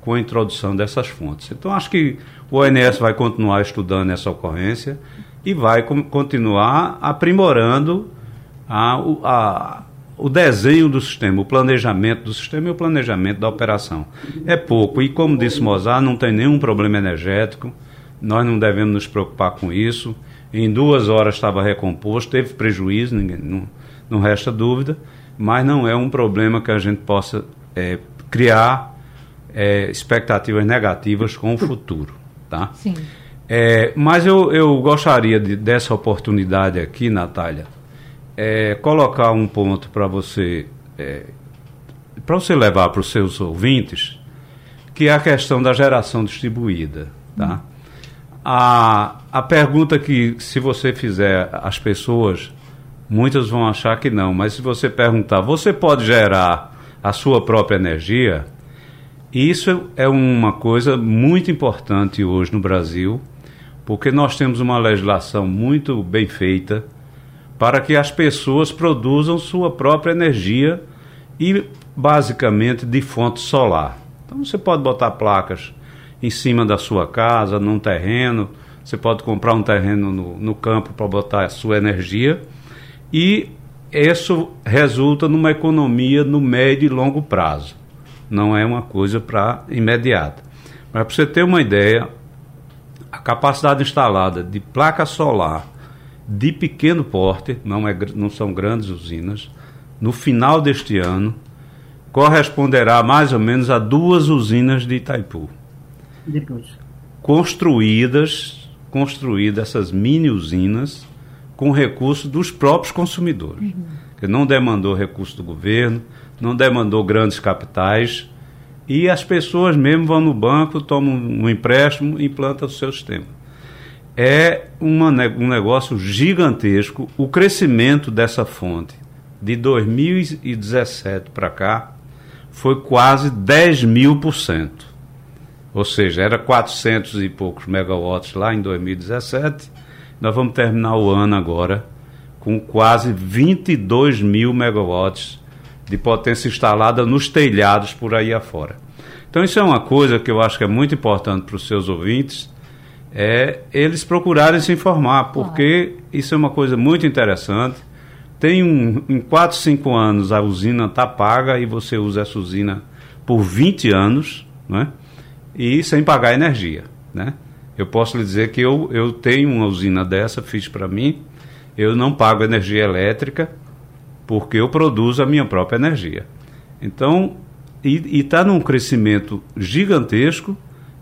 [0.00, 1.50] com a introdução dessas fontes.
[1.50, 2.18] Então, acho que
[2.50, 4.98] o ONS vai continuar estudando essa ocorrência
[5.44, 8.10] e vai continuar aprimorando
[8.68, 9.82] a, a,
[10.16, 14.06] o desenho do sistema, o planejamento do sistema e o planejamento da operação.
[14.46, 17.72] É pouco, e como disse Mozart, não tem nenhum problema energético
[18.20, 20.14] nós não devemos nos preocupar com isso.
[20.52, 23.68] Em duas horas estava recomposto, teve prejuízo, ninguém, não,
[24.08, 24.96] não resta dúvida,
[25.36, 27.98] mas não é um problema que a gente possa é,
[28.30, 28.96] criar
[29.54, 32.14] é, expectativas negativas com o futuro.
[32.48, 32.70] Tá?
[32.74, 32.94] Sim.
[33.48, 37.66] É, mas eu, eu gostaria de, dessa oportunidade aqui, Natália,
[38.36, 40.66] é, colocar um ponto para você,
[40.98, 41.24] é,
[42.24, 44.20] para você levar para os seus ouvintes,
[44.94, 47.08] que é a questão da geração distribuída.
[47.36, 47.62] Tá?
[48.44, 52.52] A, a pergunta que, se você fizer as pessoas,
[53.08, 57.76] muitas vão achar que não, mas se você perguntar, você pode gerar a sua própria
[57.76, 58.46] energia?
[59.32, 63.20] Isso é uma coisa muito importante hoje no Brasil,
[63.84, 66.84] porque nós temos uma legislação muito bem feita
[67.58, 70.82] para que as pessoas produzam sua própria energia
[71.40, 71.64] e
[71.94, 73.98] basicamente de fonte solar.
[74.24, 75.74] Então você pode botar placas
[76.22, 78.50] em cima da sua casa, num terreno.
[78.84, 82.42] Você pode comprar um terreno no, no campo para botar a sua energia.
[83.12, 83.50] E
[83.90, 87.76] isso resulta numa economia no médio e longo prazo.
[88.28, 90.42] Não é uma coisa para imediata.
[90.92, 92.08] Mas para você ter uma ideia,
[93.10, 95.75] a capacidade instalada de placa solar
[96.28, 99.50] de pequeno porte, não, é, não são grandes usinas,
[100.00, 101.34] no final deste ano,
[102.10, 105.48] corresponderá mais ou menos a duas usinas de Itaipu.
[106.26, 106.66] Depois.
[107.22, 111.06] Construídas, construídas essas mini usinas
[111.56, 113.62] com recursos dos próprios consumidores.
[113.62, 113.84] Uhum.
[114.18, 116.02] Que não demandou recurso do governo,
[116.40, 118.28] não demandou grandes capitais,
[118.88, 123.35] e as pessoas mesmo vão no banco, tomam um empréstimo e implantam o seu sistema.
[124.16, 127.08] É uma, um negócio gigantesco.
[127.18, 128.94] O crescimento dessa fonte
[129.42, 131.92] de 2017 para cá
[132.50, 134.86] foi quase 10 mil por cento.
[135.74, 139.70] Ou seja, era 400 e poucos megawatts lá em 2017.
[140.18, 141.84] Nós vamos terminar o ano agora
[142.40, 145.38] com quase 22 mil megawatts
[145.84, 148.76] de potência instalada nos telhados por aí afora.
[149.28, 151.88] Então isso é uma coisa que eu acho que é muito importante para os seus
[151.88, 152.48] ouvintes,
[153.18, 157.78] é eles procurarem se informar, porque isso é uma coisa muito interessante.
[158.38, 162.82] Tem um, em 4, 5 anos a usina está paga e você usa essa usina
[163.24, 164.88] por 20 anos, né?
[165.54, 167.32] E sem pagar energia, né?
[167.78, 171.22] Eu posso lhe dizer que eu, eu tenho uma usina dessa, fiz para mim,
[171.76, 173.50] eu não pago energia elétrica,
[174.26, 176.26] porque eu produzo a minha própria energia.
[176.82, 177.38] Então,
[177.82, 180.54] e está num crescimento gigantesco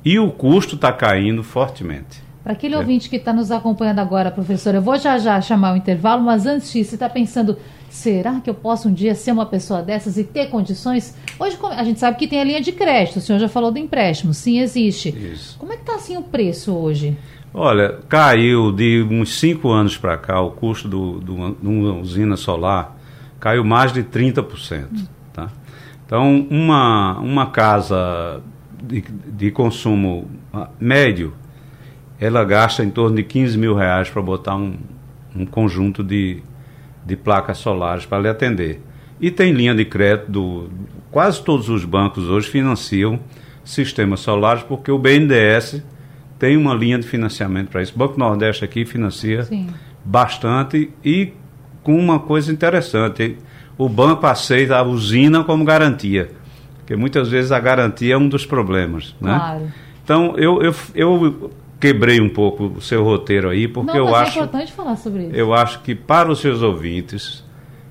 [0.05, 2.23] e o custo está caindo fortemente.
[2.43, 2.79] Para aquele é.
[2.79, 6.47] ouvinte que está nos acompanhando agora, professor, eu vou já já chamar o intervalo, mas
[6.47, 7.57] antes disso, você está pensando,
[7.89, 11.17] será que eu posso um dia ser uma pessoa dessas e ter condições?
[11.39, 13.79] Hoje a gente sabe que tem a linha de crédito, o senhor já falou do
[13.79, 15.09] empréstimo, sim, existe.
[15.09, 15.59] Isso.
[15.59, 17.17] Como é que está assim o preço hoje?
[17.55, 22.37] Olha, caiu de uns cinco anos para cá o custo do, do, de uma usina
[22.37, 22.95] solar
[23.45, 24.87] caiu mais de 30%.
[25.35, 25.51] Tá?
[26.07, 28.41] Então, uma, uma casa
[28.87, 30.29] de, de consumo
[30.79, 31.35] médio,
[32.21, 34.77] ela gasta em torno de 15 mil reais para botar um,
[35.35, 36.43] um conjunto de,
[37.05, 38.81] de placas solares para lhe atender.
[39.21, 40.71] E tem linha de crédito, do,
[41.11, 43.19] quase todos os bancos hoje financiam
[43.65, 45.83] sistemas solares, porque o BNDES
[46.39, 47.95] tem uma linha de financiamento para isso.
[47.95, 49.69] O Banco Nordeste aqui financia Sim.
[50.05, 51.33] bastante e
[51.83, 53.39] com uma coisa interessante.
[53.77, 56.31] O banco aceita a usina como garantia,
[56.85, 59.17] porque muitas vezes a garantia é um dos problemas.
[59.19, 59.35] Né?
[59.35, 59.73] Claro.
[60.05, 64.21] Então, eu, eu, eu quebrei um pouco o seu roteiro aí, porque Não, eu é
[64.21, 64.39] acho.
[64.39, 65.35] É importante falar sobre isso.
[65.35, 67.43] Eu acho que para os seus ouvintes,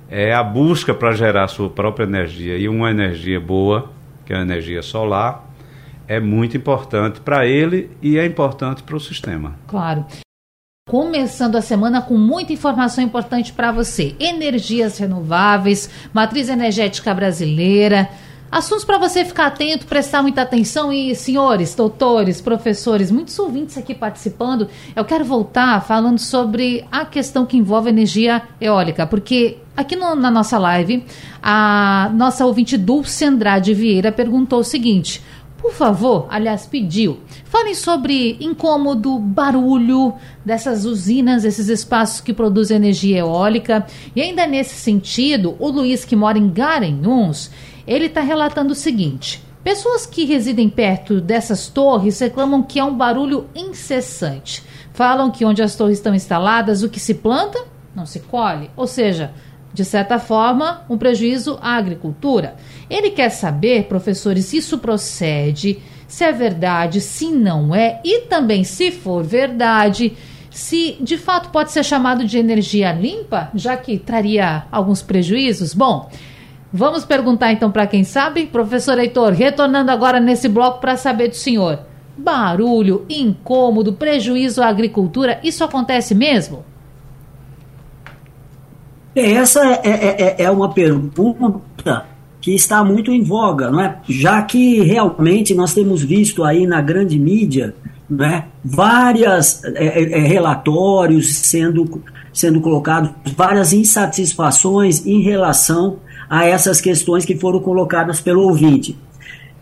[0.07, 3.89] é a busca para gerar sua própria energia e uma energia boa,
[4.23, 5.51] que é a energia solar,
[6.07, 9.55] é muito importante para ele e é importante para o sistema.
[9.65, 10.05] Claro.
[10.87, 18.07] Começando a semana com muita informação importante para você: energias renováveis, matriz energética brasileira.
[18.53, 23.95] Assuntos para você ficar atento, prestar muita atenção e, senhores, doutores, professores, muitos ouvintes aqui
[23.95, 24.69] participando.
[24.95, 30.29] Eu quero voltar falando sobre a questão que envolve energia eólica, porque aqui no, na
[30.29, 31.03] nossa live,
[31.41, 35.19] a nossa ouvinte Dulce Andrade Vieira perguntou o seguinte:
[35.63, 37.21] por favor, aliás, pediu.
[37.45, 40.13] Falem sobre incômodo, barulho
[40.45, 43.87] dessas usinas, esses espaços que produzem energia eólica.
[44.13, 47.49] E ainda nesse sentido, o Luiz, que mora em Garanhuns,
[47.87, 49.43] ele está relatando o seguinte.
[49.63, 54.63] Pessoas que residem perto dessas torres reclamam que é um barulho incessante.
[54.93, 57.63] Falam que onde as torres estão instaladas, o que se planta
[57.95, 58.69] não se colhe.
[58.75, 59.31] Ou seja,
[59.73, 62.55] de certa forma, um prejuízo à agricultura.
[62.89, 68.63] Ele quer saber, professores, se isso procede, se é verdade, se não é, e também,
[68.63, 70.15] se for verdade,
[70.51, 75.73] se de fato pode ser chamado de energia limpa, já que traria alguns prejuízos.
[75.73, 76.09] Bom,
[76.73, 78.47] vamos perguntar então para quem sabe.
[78.47, 81.79] Professor Heitor, retornando agora nesse bloco para saber do senhor.
[82.17, 86.65] Barulho, incômodo, prejuízo à agricultura, isso acontece mesmo?
[89.15, 92.05] Essa é, é, é, é uma pergunta
[92.41, 93.99] que está muito em voga, não é?
[94.09, 97.73] já que realmente nós temos visto aí na grande mídia
[98.09, 98.45] né,
[99.75, 107.35] é, é, é, relatórios sendo, sendo colocados, várias insatisfações em relação a essas questões que
[107.35, 108.97] foram colocadas pelo ouvinte.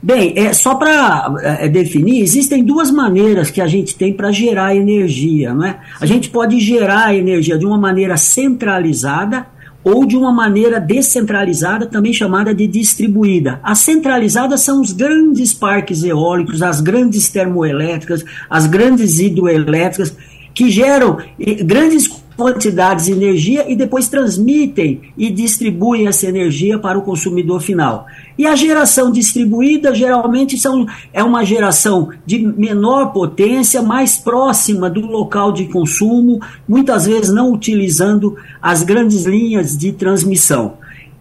[0.04, 4.76] Bem, é, só para é, definir, existem duas maneiras que a gente tem para gerar
[4.76, 5.54] energia.
[5.54, 5.80] Não é?
[6.00, 9.46] A gente pode gerar energia de uma maneira centralizada
[9.84, 13.60] ou de uma maneira descentralizada, também chamada de distribuída.
[13.64, 20.16] As centralizadas são os grandes parques eólicos, as grandes termoelétricas, as grandes hidroelétricas,
[20.54, 21.18] que geram
[21.64, 22.08] grandes
[22.42, 28.08] quantidades de energia e depois transmitem e distribuem essa energia para o consumidor final.
[28.36, 35.02] E a geração distribuída geralmente são, é uma geração de menor potência, mais próxima do
[35.02, 40.74] local de consumo, muitas vezes não utilizando as grandes linhas de transmissão.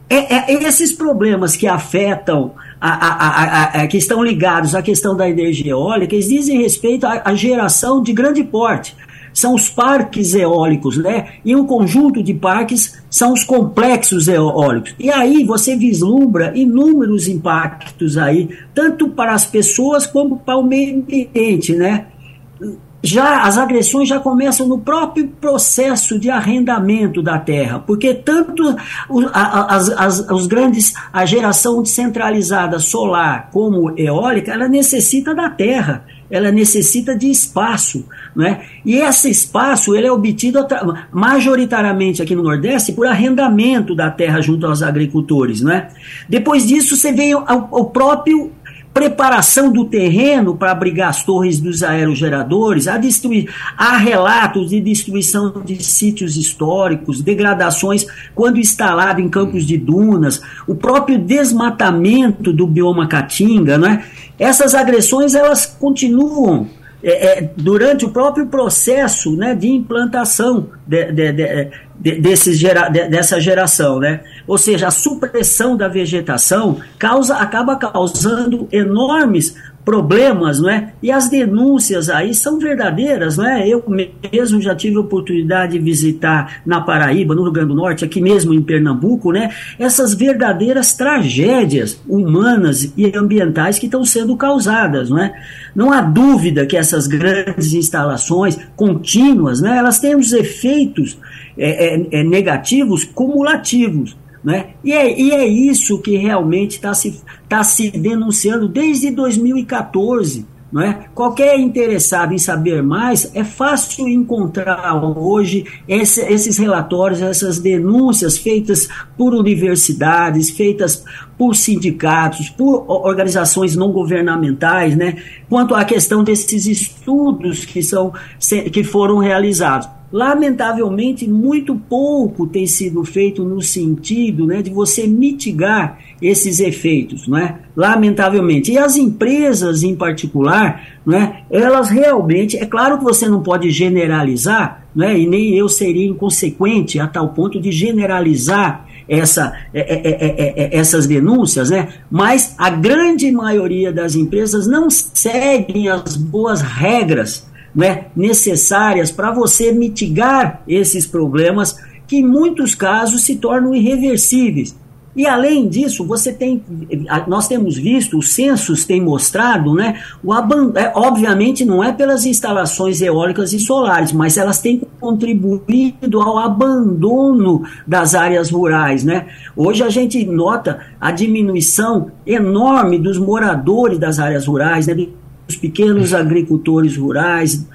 [0.08, 5.28] É, é esses problemas que afetam a, a, a, que estão ligados à questão da
[5.28, 8.96] energia eólica, eles dizem respeito à geração de grande porte
[9.32, 11.34] são os parques eólicos, né?
[11.44, 14.94] E um conjunto de parques são os complexos eólicos.
[14.98, 20.98] E aí você vislumbra inúmeros impactos aí, tanto para as pessoas como para o meio
[20.98, 22.06] ambiente, né?
[23.02, 28.76] já as agressões já começam no próprio processo de arrendamento da terra, porque tanto
[29.32, 36.52] as, as, os grandes a geração descentralizada solar como eólica, ela necessita da terra, ela
[36.52, 38.60] necessita de espaço, né?
[38.84, 40.64] E esse espaço ele é obtido
[41.12, 45.88] majoritariamente aqui no Nordeste por arrendamento da terra junto aos agricultores, né?
[46.28, 48.52] Depois disso você vê o, o próprio
[48.92, 55.62] preparação do terreno para abrigar as torres dos aerogeradores, a destruir, há relatos de destruição
[55.64, 63.06] de sítios históricos, degradações quando instalado em campos de dunas, o próprio desmatamento do bioma
[63.06, 64.04] caatinga, né?
[64.38, 71.32] Essas agressões elas continuam é, é, durante o próprio processo né, de implantação de, de,
[71.98, 73.98] de, desses gera, dessa geração.
[73.98, 74.20] Né?
[74.46, 80.92] Ou seja, a supressão da vegetação causa, acaba causando enormes problemas, não é?
[81.02, 83.66] E as denúncias aí são verdadeiras, não é?
[83.66, 83.82] Eu
[84.32, 88.20] mesmo já tive a oportunidade de visitar na Paraíba, no Rio Grande do Norte, aqui
[88.20, 89.50] mesmo em Pernambuco, né?
[89.78, 95.34] Essas verdadeiras tragédias humanas e ambientais que estão sendo causadas, não é?
[95.74, 99.78] Não há dúvida que essas grandes instalações contínuas, né?
[99.78, 101.18] Elas têm os efeitos
[101.56, 104.16] é, é, é negativos cumulativos.
[104.42, 104.70] Né?
[104.82, 110.46] E, é, e é isso que realmente está se, tá se denunciando desde 2014.
[110.72, 111.06] Não é?
[111.16, 118.88] Qualquer interessado em saber mais, é fácil encontrar hoje esse, esses relatórios, essas denúncias feitas
[119.18, 121.04] por universidades, feitas
[121.36, 125.16] por sindicatos, por organizações não governamentais, né?
[125.48, 128.12] quanto à questão desses estudos que, são,
[128.72, 129.88] que foram realizados.
[130.12, 137.38] Lamentavelmente, muito pouco tem sido feito no sentido né, de você mitigar esses efeitos, não
[137.38, 137.60] é?
[137.76, 138.72] Lamentavelmente.
[138.72, 141.44] E as empresas em particular, não é?
[141.48, 145.16] elas realmente, é claro que você não pode generalizar, não é?
[145.16, 150.64] e nem eu seria inconsequente a tal ponto de generalizar essa, é é, é, é,
[150.64, 151.88] é, essas denúncias, né?
[152.10, 159.72] mas a grande maioria das empresas não seguem as boas regras né, necessárias para você
[159.72, 164.74] mitigar esses problemas que em muitos casos se tornam irreversíveis.
[165.14, 166.62] E além disso, você tem,
[167.26, 173.02] nós temos visto, os censos têm mostrado, né, o é, obviamente não é pelas instalações
[173.02, 179.26] eólicas e solares, mas elas têm contribuído ao abandono das áreas rurais, né?
[179.56, 184.94] Hoje a gente nota a diminuição enorme dos moradores das áreas rurais, né,
[185.50, 187.66] os pequenos agricultores rurais,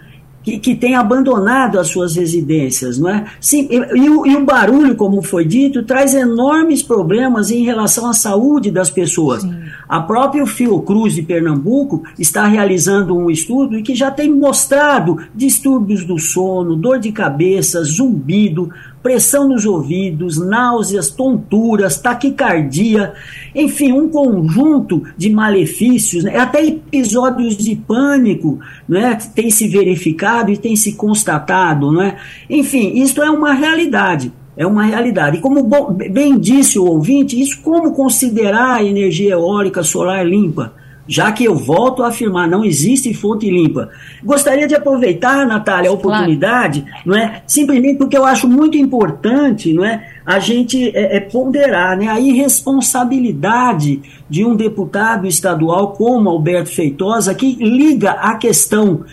[0.42, 3.26] que, que têm abandonado as suas residências, não é?
[3.42, 8.08] Sim, e, e, o, e, o, barulho, como foi dito, traz enormes problemas em relação
[8.08, 9.42] à saúde das pessoas.
[9.42, 9.56] Sim.
[9.90, 16.20] A própria Fiocruz de Pernambuco está realizando um estudo que já tem mostrado distúrbios do
[16.20, 18.70] sono, dor de cabeça, zumbido,
[19.06, 23.14] pressão nos ouvidos, náuseas, tonturas, taquicardia,
[23.54, 26.40] enfim, um conjunto de malefícios, né?
[26.40, 29.16] até episódios de pânico né?
[29.36, 31.92] tem se verificado e tem se constatado.
[31.92, 32.18] Né?
[32.50, 34.34] Enfim, isso é uma realidade.
[34.58, 35.38] É uma realidade.
[35.38, 35.64] E como
[35.94, 40.74] bem disse o ouvinte, isso como considerar a energia eólica solar limpa?
[41.08, 43.90] Já que eu volto a afirmar, não existe fonte limpa.
[44.24, 47.02] Gostaria de aproveitar, Natália, a oportunidade, claro.
[47.06, 47.42] não é?
[47.46, 50.15] simplesmente porque eu acho muito importante não é?
[50.26, 52.08] A gente é, é ponderar né?
[52.08, 59.04] a irresponsabilidade de um deputado estadual como Alberto Feitosa, que liga a questão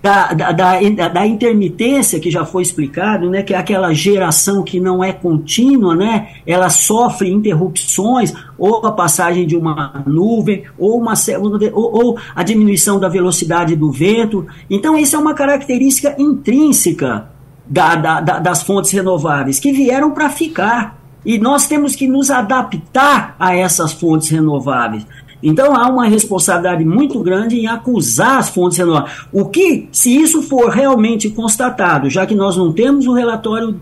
[0.00, 4.78] da, da, da, da, intermitência que já foi explicado, né, que é aquela geração que
[4.78, 11.14] não é contínua, né, ela sofre interrupções, ou a passagem de uma nuvem, ou, uma,
[11.72, 14.46] ou, ou a diminuição da velocidade do vento.
[14.70, 17.33] Então, isso é uma característica intrínseca
[17.66, 21.02] da, da, da, das fontes renováveis, que vieram para ficar.
[21.24, 25.06] E nós temos que nos adaptar a essas fontes renováveis.
[25.42, 29.12] Então há uma responsabilidade muito grande em acusar as fontes renováveis.
[29.32, 33.78] O que, se isso for realmente constatado, já que nós não temos o relatório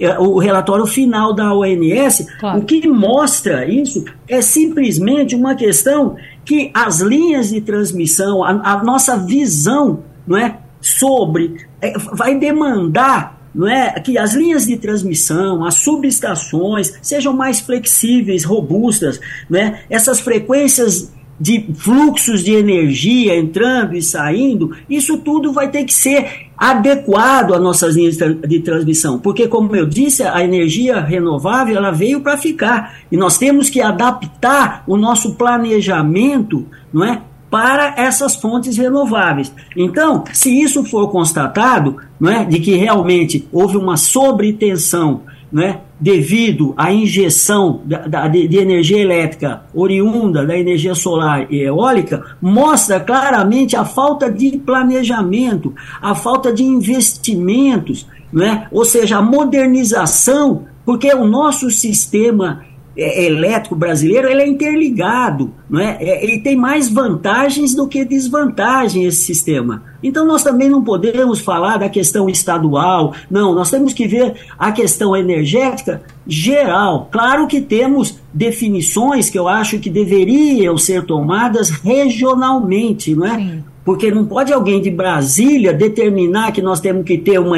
[0.00, 2.60] eh, o relatório final da ONS, claro.
[2.60, 8.84] o que mostra isso é simplesmente uma questão que as linhas de transmissão, a, a
[8.84, 11.66] nossa visão não é, sobre,
[12.12, 19.20] vai demandar não é, que as linhas de transmissão, as subestações sejam mais flexíveis, robustas,
[19.48, 19.82] não é?
[19.90, 26.46] essas frequências de fluxos de energia entrando e saindo, isso tudo vai ter que ser
[26.56, 32.20] adequado às nossas linhas de transmissão, porque como eu disse, a energia renovável ela veio
[32.20, 37.20] para ficar e nós temos que adaptar o nosso planejamento, não é,
[37.52, 39.52] para essas fontes renováveis.
[39.76, 45.20] Então, se isso for constatado, não é, de que realmente houve uma sobretensão
[45.52, 51.60] né, devido à injeção da, da, de, de, energia elétrica oriunda da energia solar e
[51.60, 59.22] eólica, mostra claramente a falta de planejamento, a falta de investimentos, né, ou seja, a
[59.22, 62.62] modernização, porque o nosso sistema
[62.96, 65.96] é, elétrico brasileiro ele é interligado, não é?
[66.00, 66.22] é?
[66.22, 69.82] ele tem mais vantagens do que desvantagens esse sistema.
[70.02, 74.72] Então nós também não podemos falar da questão estadual, não, nós temos que ver a
[74.72, 77.08] questão energética geral.
[77.10, 83.36] Claro que temos definições que eu acho que deveriam ser tomadas regionalmente, não é?
[83.36, 83.64] Sim.
[83.84, 87.56] Porque não pode alguém de Brasília determinar que nós temos que ter uma,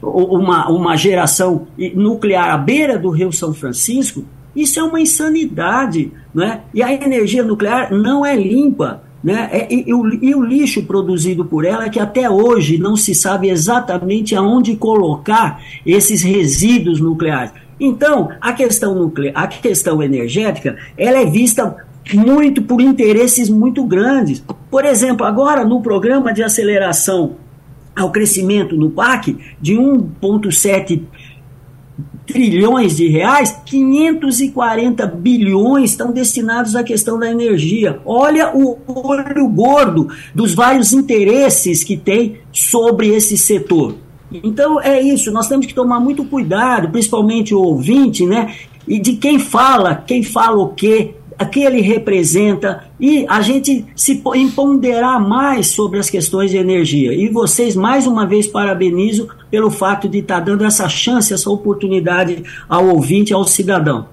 [0.00, 4.24] uma, uma geração nuclear à beira do Rio São Francisco,
[4.54, 6.60] isso é uma insanidade, né?
[6.72, 9.48] E a energia nuclear não é limpa, né?
[9.52, 13.14] É, e, e, o, e, o, lixo produzido por ela que até hoje não se
[13.14, 17.52] sabe exatamente aonde colocar esses resíduos nucleares.
[17.80, 21.76] Então, a questão nuclear, a questão energética, ela é vista
[22.12, 24.44] muito por interesses muito grandes.
[24.70, 27.36] Por exemplo, agora no programa de aceleração
[27.96, 31.02] ao crescimento no PAC de 1,7
[32.26, 38.00] trilhões de reais, 540 bilhões estão destinados à questão da energia.
[38.04, 43.96] Olha o olho gordo dos vários interesses que tem sobre esse setor.
[44.32, 48.54] Então é isso, nós temos que tomar muito cuidado, principalmente o ouvinte, né?
[48.86, 53.84] E de quem fala, quem fala o quê, a que ele representa e a gente
[53.96, 57.12] se empoderar mais sobre as questões de energia.
[57.12, 61.50] E vocês, mais uma vez, parabenizo pelo fato de estar tá dando essa chance, essa
[61.50, 64.06] oportunidade ao ouvinte, ao cidadão.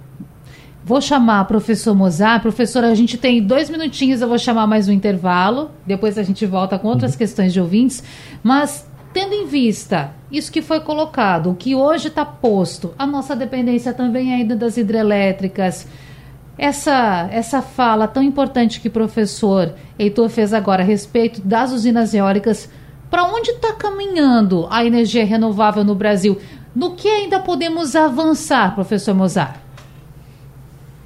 [0.83, 2.41] Vou chamar o professor Mozart.
[2.41, 5.69] Professor, a gente tem dois minutinhos, eu vou chamar mais um intervalo.
[5.85, 7.17] Depois a gente volta com outras uhum.
[7.19, 8.03] questões de ouvintes.
[8.43, 13.35] Mas, tendo em vista isso que foi colocado, o que hoje está posto, a nossa
[13.35, 15.87] dependência também ainda das hidrelétricas,
[16.57, 22.13] essa, essa fala tão importante que o professor Heitor fez agora a respeito das usinas
[22.13, 22.69] eólicas,
[23.09, 26.39] para onde está caminhando a energia renovável no Brasil?
[26.73, 29.55] No que ainda podemos avançar, professor Mozart?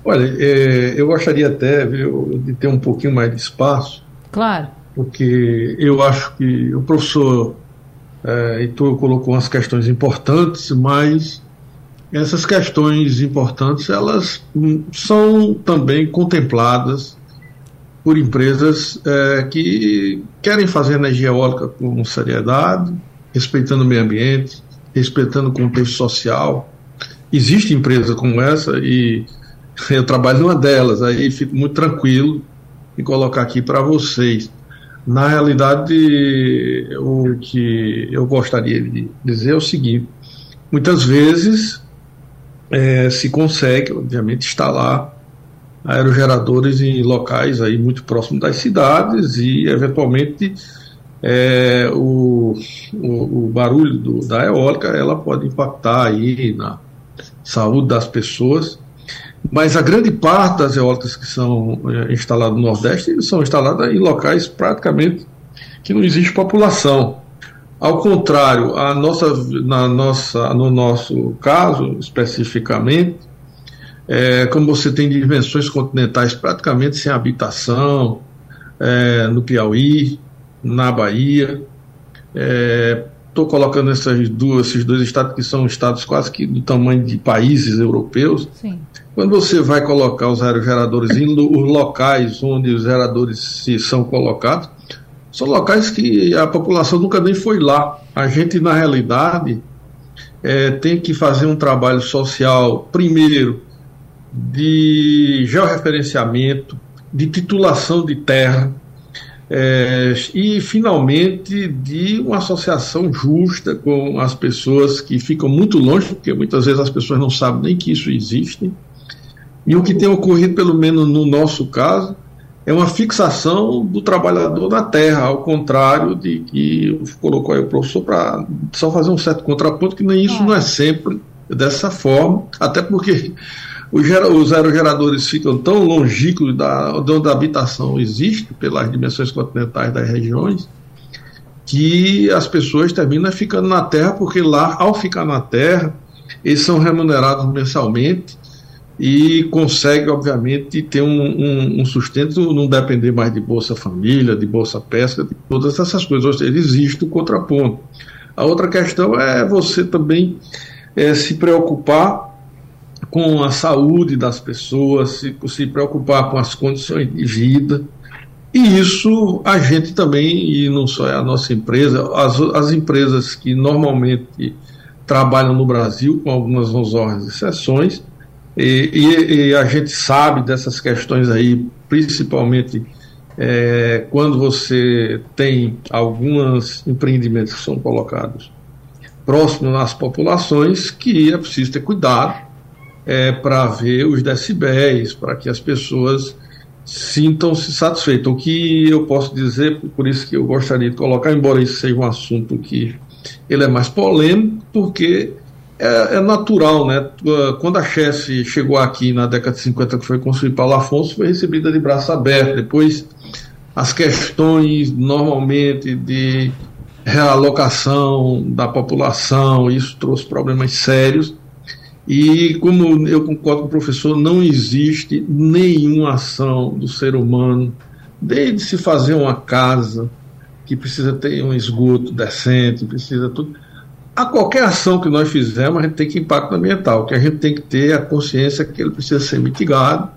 [0.03, 4.03] Olha, é, eu gostaria até viu, de ter um pouquinho mais de espaço.
[4.31, 4.67] Claro.
[4.93, 7.55] Porque eu acho que o professor
[8.23, 11.41] é, Heitor colocou umas questões importantes, mas
[12.15, 17.17] essas questões importantes elas hum, são também contempladas
[18.03, 22.93] por empresas é, que querem fazer energia eólica com seriedade,
[23.33, 24.63] respeitando o meio ambiente,
[24.93, 26.71] respeitando o contexto social.
[27.33, 29.25] Existe empresa como essa e
[29.89, 32.41] eu trabalho numa delas, aí fico muito tranquilo
[32.97, 34.49] em colocar aqui para vocês.
[35.05, 35.93] Na realidade,
[36.97, 40.07] o que eu gostaria de dizer é o seguinte:
[40.71, 41.84] muitas vezes
[42.75, 45.15] é, se consegue, obviamente, instalar
[45.85, 50.53] aerogeradores em locais aí muito próximos das cidades e, eventualmente,
[51.23, 52.53] é, o,
[52.93, 56.77] o, o, barulho do, da eólica ela pode impactar aí na
[57.45, 58.77] saúde das pessoas.
[59.49, 63.99] Mas a grande parte das eólicas que são é, instaladas no Nordeste são instaladas em
[63.99, 65.25] locais praticamente
[65.81, 67.21] que não existe população.
[67.79, 73.17] Ao contrário, a nossa, na nossa, no nosso caso especificamente,
[74.07, 78.21] é, como você tem dimensões continentais praticamente sem habitação,
[78.79, 80.19] é, no Piauí,
[80.63, 81.61] na Bahia,
[82.33, 87.03] estou é, colocando essas duas, esses dois estados que são estados quase que do tamanho
[87.03, 88.47] de países europeus.
[88.53, 88.79] Sim.
[89.13, 94.69] Quando você vai colocar os aerogeradores em os locais onde os geradores se são colocados,
[95.35, 97.99] são locais que a população nunca nem foi lá.
[98.15, 99.61] A gente, na realidade,
[100.41, 103.61] é, tem que fazer um trabalho social, primeiro,
[104.31, 106.79] de georreferenciamento,
[107.13, 108.73] de titulação de terra
[109.49, 116.33] é, e, finalmente, de uma associação justa com as pessoas que ficam muito longe, porque
[116.33, 118.71] muitas vezes as pessoas não sabem nem que isso existe.
[119.67, 122.15] E o que tem ocorrido, pelo menos no nosso caso,
[122.65, 128.01] é uma fixação do trabalhador na terra, ao contrário de que colocou aí o professor
[128.01, 130.45] para só fazer um certo contraponto, que nem isso é.
[130.45, 133.33] não é sempre dessa forma, até porque
[133.91, 140.09] os, aerogeradores ficam tão longínquos da, de onde a habitação existe, pelas dimensões continentais das
[140.09, 140.67] regiões,
[141.67, 145.93] que as pessoas terminam ficando na terra, porque lá, ao ficar na terra,
[146.43, 148.37] eles são remunerados mensalmente
[148.99, 154.45] e conseguem, obviamente, ter um, um, um, sustento, não depender mais de Bolsa Família, de
[154.45, 156.25] Bolsa Pesca, de todas essas coisas.
[156.25, 157.79] Ou seja, existe o contraponto.
[158.35, 160.37] A outra questão é você também
[160.95, 162.33] é, se preocupar
[163.11, 167.83] com a saúde das pessoas, se, se preocupar com as condições de vida.
[168.53, 173.35] E isso a gente também, e não só é a nossa empresa, as, as empresas
[173.35, 174.55] que normalmente
[175.05, 178.01] trabalham no Brasil, com algumas honrosas exceções,
[178.57, 182.81] e, e, e, a gente sabe dessas questões aí, principalmente
[183.37, 188.51] é, quando você tem alguns empreendimentos que são colocados
[189.25, 192.45] próximos nas populações, que é preciso ter cuidado
[193.05, 196.35] é, para ver os decibéis, para que as pessoas
[196.85, 198.31] sintam-se satisfeitas.
[198.31, 201.95] O que eu posso dizer, por isso que eu gostaria de colocar, embora isso seja
[201.95, 202.95] um assunto que
[203.49, 205.33] ele é mais polêmico, porque
[205.79, 207.09] é, é natural, né?
[207.59, 211.27] Quando a chefe chegou aqui na década de 50, que foi construída Paulo Afonso, foi
[211.27, 212.55] recebida de braço aberto.
[212.55, 213.07] Depois,
[213.75, 216.51] as questões normalmente de
[217.03, 221.35] realocação da população, isso trouxe problemas sérios
[222.07, 227.75] e como eu concordo com o professor, não existe nenhuma ação do ser humano,
[228.21, 230.09] desde se fazer uma casa
[230.65, 233.55] que precisa ter um esgoto decente, precisa tudo.
[234.15, 237.35] A qualquer ação que nós fizermos, a gente tem que impacto ambiental, que a gente
[237.37, 240.09] tem que ter a consciência que ele precisa ser mitigado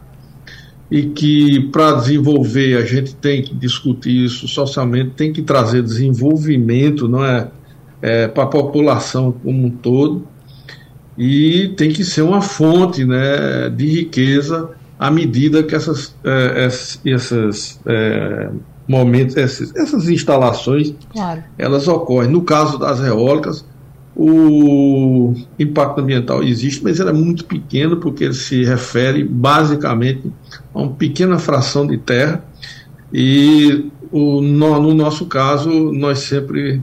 [0.88, 7.08] e que para desenvolver a gente tem que discutir isso socialmente, tem que trazer desenvolvimento,
[7.08, 7.48] não é,
[8.00, 10.26] é para a população como um todo
[11.16, 16.68] e tem que ser uma fonte né, de riqueza à medida que essas, é,
[17.04, 18.50] essas é,
[18.86, 21.42] momentos, essas, essas instalações claro.
[21.58, 22.30] elas ocorrem.
[22.30, 23.64] No caso das eólicas,
[24.20, 30.32] o impacto ambiental existe, mas ele é muito pequeno porque ele se refere basicamente
[30.74, 32.44] a uma pequena fração de terra
[33.12, 36.82] e o, no, no nosso caso nós sempre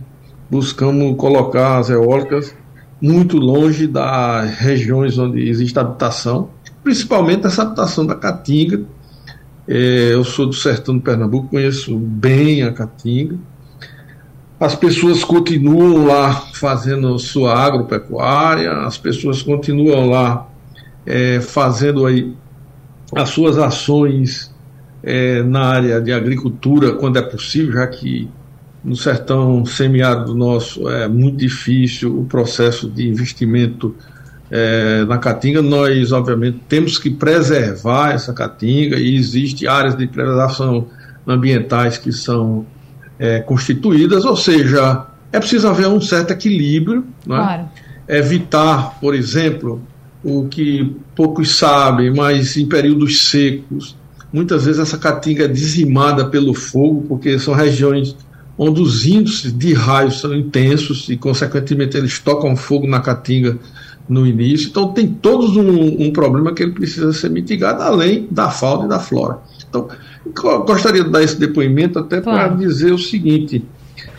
[0.49, 2.55] buscamos colocar as eólicas
[3.01, 6.49] muito longe das regiões onde existe habitação,
[6.85, 8.83] principalmente essa habitação da Caatinga.
[9.67, 13.37] É, eu sou do sertão do Pernambuco, conheço bem a Caatinga.
[14.59, 20.47] As pessoas continuam lá fazendo sua agropecuária, as pessoas continuam lá
[21.05, 22.33] é, fazendo aí
[23.13, 24.53] as suas ações
[25.03, 28.29] é, na área de agricultura quando é possível, já que
[28.83, 33.93] no sertão semiárido nosso é muito difícil o processo de investimento
[34.49, 35.61] é, na caatinga.
[35.61, 40.87] Nós, obviamente, temos que preservar essa caatinga e existem áreas de preservação
[41.27, 42.65] ambientais que são
[43.19, 47.35] é, constituídas, ou seja, é preciso haver um certo equilíbrio, né?
[47.35, 47.69] claro.
[48.07, 49.81] evitar, por exemplo,
[50.23, 53.95] o que poucos sabem, mas em períodos secos,
[54.33, 58.15] muitas vezes essa caatinga é dizimada pelo fogo, porque são regiões
[58.57, 63.57] onde os índices de raios são intensos e, consequentemente, eles tocam fogo na caatinga
[64.07, 64.69] no início.
[64.69, 68.89] Então, tem todos um, um problema que ele precisa ser mitigado, além da fauna e
[68.89, 69.39] da flora.
[69.67, 69.87] Então,
[70.33, 73.63] gostaria de dar esse depoimento até para dizer o seguinte: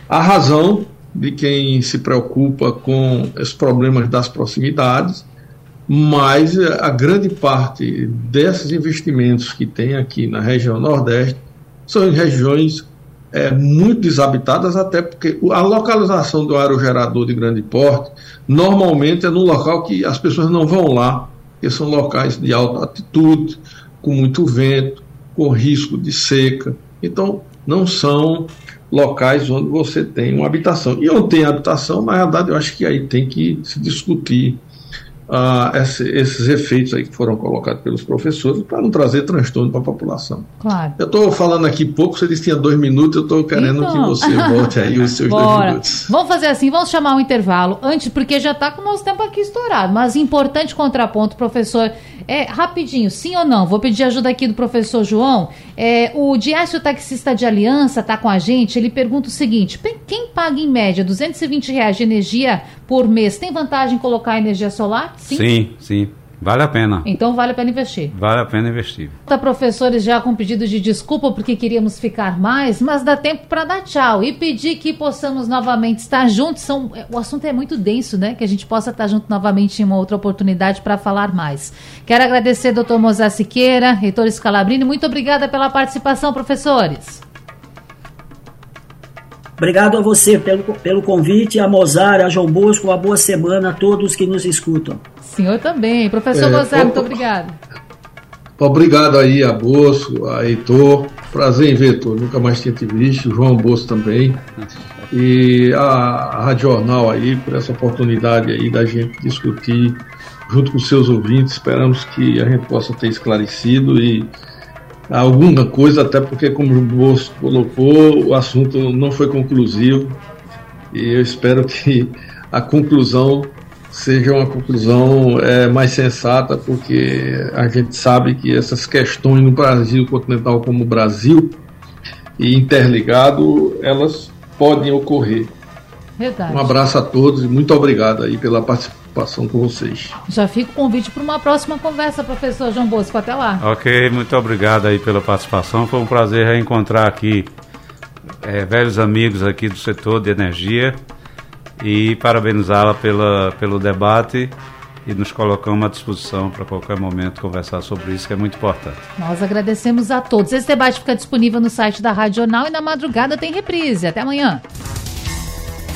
[0.07, 5.25] a razão de quem se preocupa com os problemas das proximidades,
[5.87, 11.37] mas a grande parte desses investimentos que tem aqui na região Nordeste
[11.85, 12.85] são em regiões
[13.31, 18.11] é, muito desabitadas, até porque a localização do aerogerador de grande porte
[18.47, 22.79] normalmente é num local que as pessoas não vão lá, porque são locais de alta
[22.79, 23.59] altitude,
[24.01, 25.03] com muito vento,
[25.37, 26.75] com risco de seca.
[27.01, 28.47] Então, não são
[28.91, 30.97] locais onde você tem uma habitação.
[31.01, 34.57] E onde tem habitação, na verdade, eu acho que aí tem que se discutir
[35.29, 39.81] ah, esse, esses efeitos aí que foram colocados pelos professores para não trazer transtorno para
[39.81, 40.45] a população.
[40.59, 40.93] Claro.
[40.97, 43.91] Eu estou falando aqui pouco, você disse que tinha dois minutos, eu estou querendo então...
[43.91, 45.45] que você volte aí os seus Bora.
[45.45, 46.07] dois minutos.
[46.09, 49.21] Vamos fazer assim, vamos chamar um intervalo antes, porque já está com o nosso tempo
[49.21, 51.91] aqui estourado, mas importante contraponto, professor.
[52.27, 53.65] É, rapidinho, sim ou não?
[53.65, 55.47] Vou pedir ajuda aqui do professor João.
[55.77, 58.77] É, o Diácio Taxista de Aliança está com a gente.
[58.77, 63.51] Ele pergunta o seguinte: quem paga em média 220 reais de energia por mês tem
[63.51, 65.13] vantagem em colocar energia solar?
[65.17, 65.75] Sim, sim.
[65.79, 66.09] sim.
[66.39, 67.01] Vale a pena.
[67.05, 68.11] Então vale a pena investir.
[68.15, 69.09] Vale a pena investir.
[69.25, 73.65] Tá professores já com pedido de desculpa porque queríamos ficar mais, mas dá tempo para
[73.65, 76.61] dar tchau e pedir que possamos novamente estar juntos.
[76.61, 78.35] São, é, o assunto é muito denso, né?
[78.35, 81.73] Que a gente possa estar junto novamente em uma outra oportunidade para falar mais.
[82.05, 84.83] Quero agradecer, doutor Mozart Siqueira, reitor Scalabrini.
[84.83, 87.26] Muito obrigada pela participação, professores.
[89.57, 93.73] Obrigado a você pelo, pelo convite, a Mozart, a João Bosco, uma boa semana a
[93.73, 94.99] todos que nos escutam.
[95.19, 96.07] Senhor também.
[96.11, 97.53] Professor é, Mozart, muito obrigado.
[98.59, 101.07] Obrigado aí a Bosco, a Heitor.
[101.31, 102.19] Prazer em ver, Heitor.
[102.19, 103.33] Nunca mais tinha te visto.
[103.33, 104.35] João Bosco também.
[105.11, 109.95] E a, a Rádio Jornal aí, por essa oportunidade aí da gente discutir
[110.51, 111.53] junto com seus ouvintes.
[111.53, 114.23] Esperamos que a gente possa ter esclarecido e
[115.09, 120.09] alguma coisa, até porque, como o Bosco colocou, o assunto não foi conclusivo
[120.93, 122.09] e eu espero que
[122.51, 123.43] a conclusão
[123.91, 130.05] seja uma conclusão é, mais sensata, porque a gente sabe que essas questões no Brasil
[130.05, 131.49] continental como o Brasil
[132.37, 135.47] e interligado, elas podem ocorrer.
[136.17, 136.53] Verdade.
[136.53, 140.13] Um abraço a todos e muito obrigado aí pela participação participação com vocês.
[140.29, 143.17] Já fica o convite para uma próxima conversa, professor João Bosco.
[143.17, 143.59] Até lá.
[143.63, 145.87] Ok, muito obrigado aí pela participação.
[145.87, 147.45] Foi um prazer reencontrar aqui
[148.41, 150.93] é, velhos amigos aqui do setor de energia
[151.83, 154.49] e parabenizá-la pela, pelo debate
[155.05, 158.97] e nos colocamos à disposição para qualquer momento conversar sobre isso, que é muito importante.
[159.17, 160.51] Nós agradecemos a todos.
[160.51, 164.05] Esse debate fica disponível no site da Rádio Jornal e na madrugada tem reprise.
[164.05, 164.61] Até amanhã.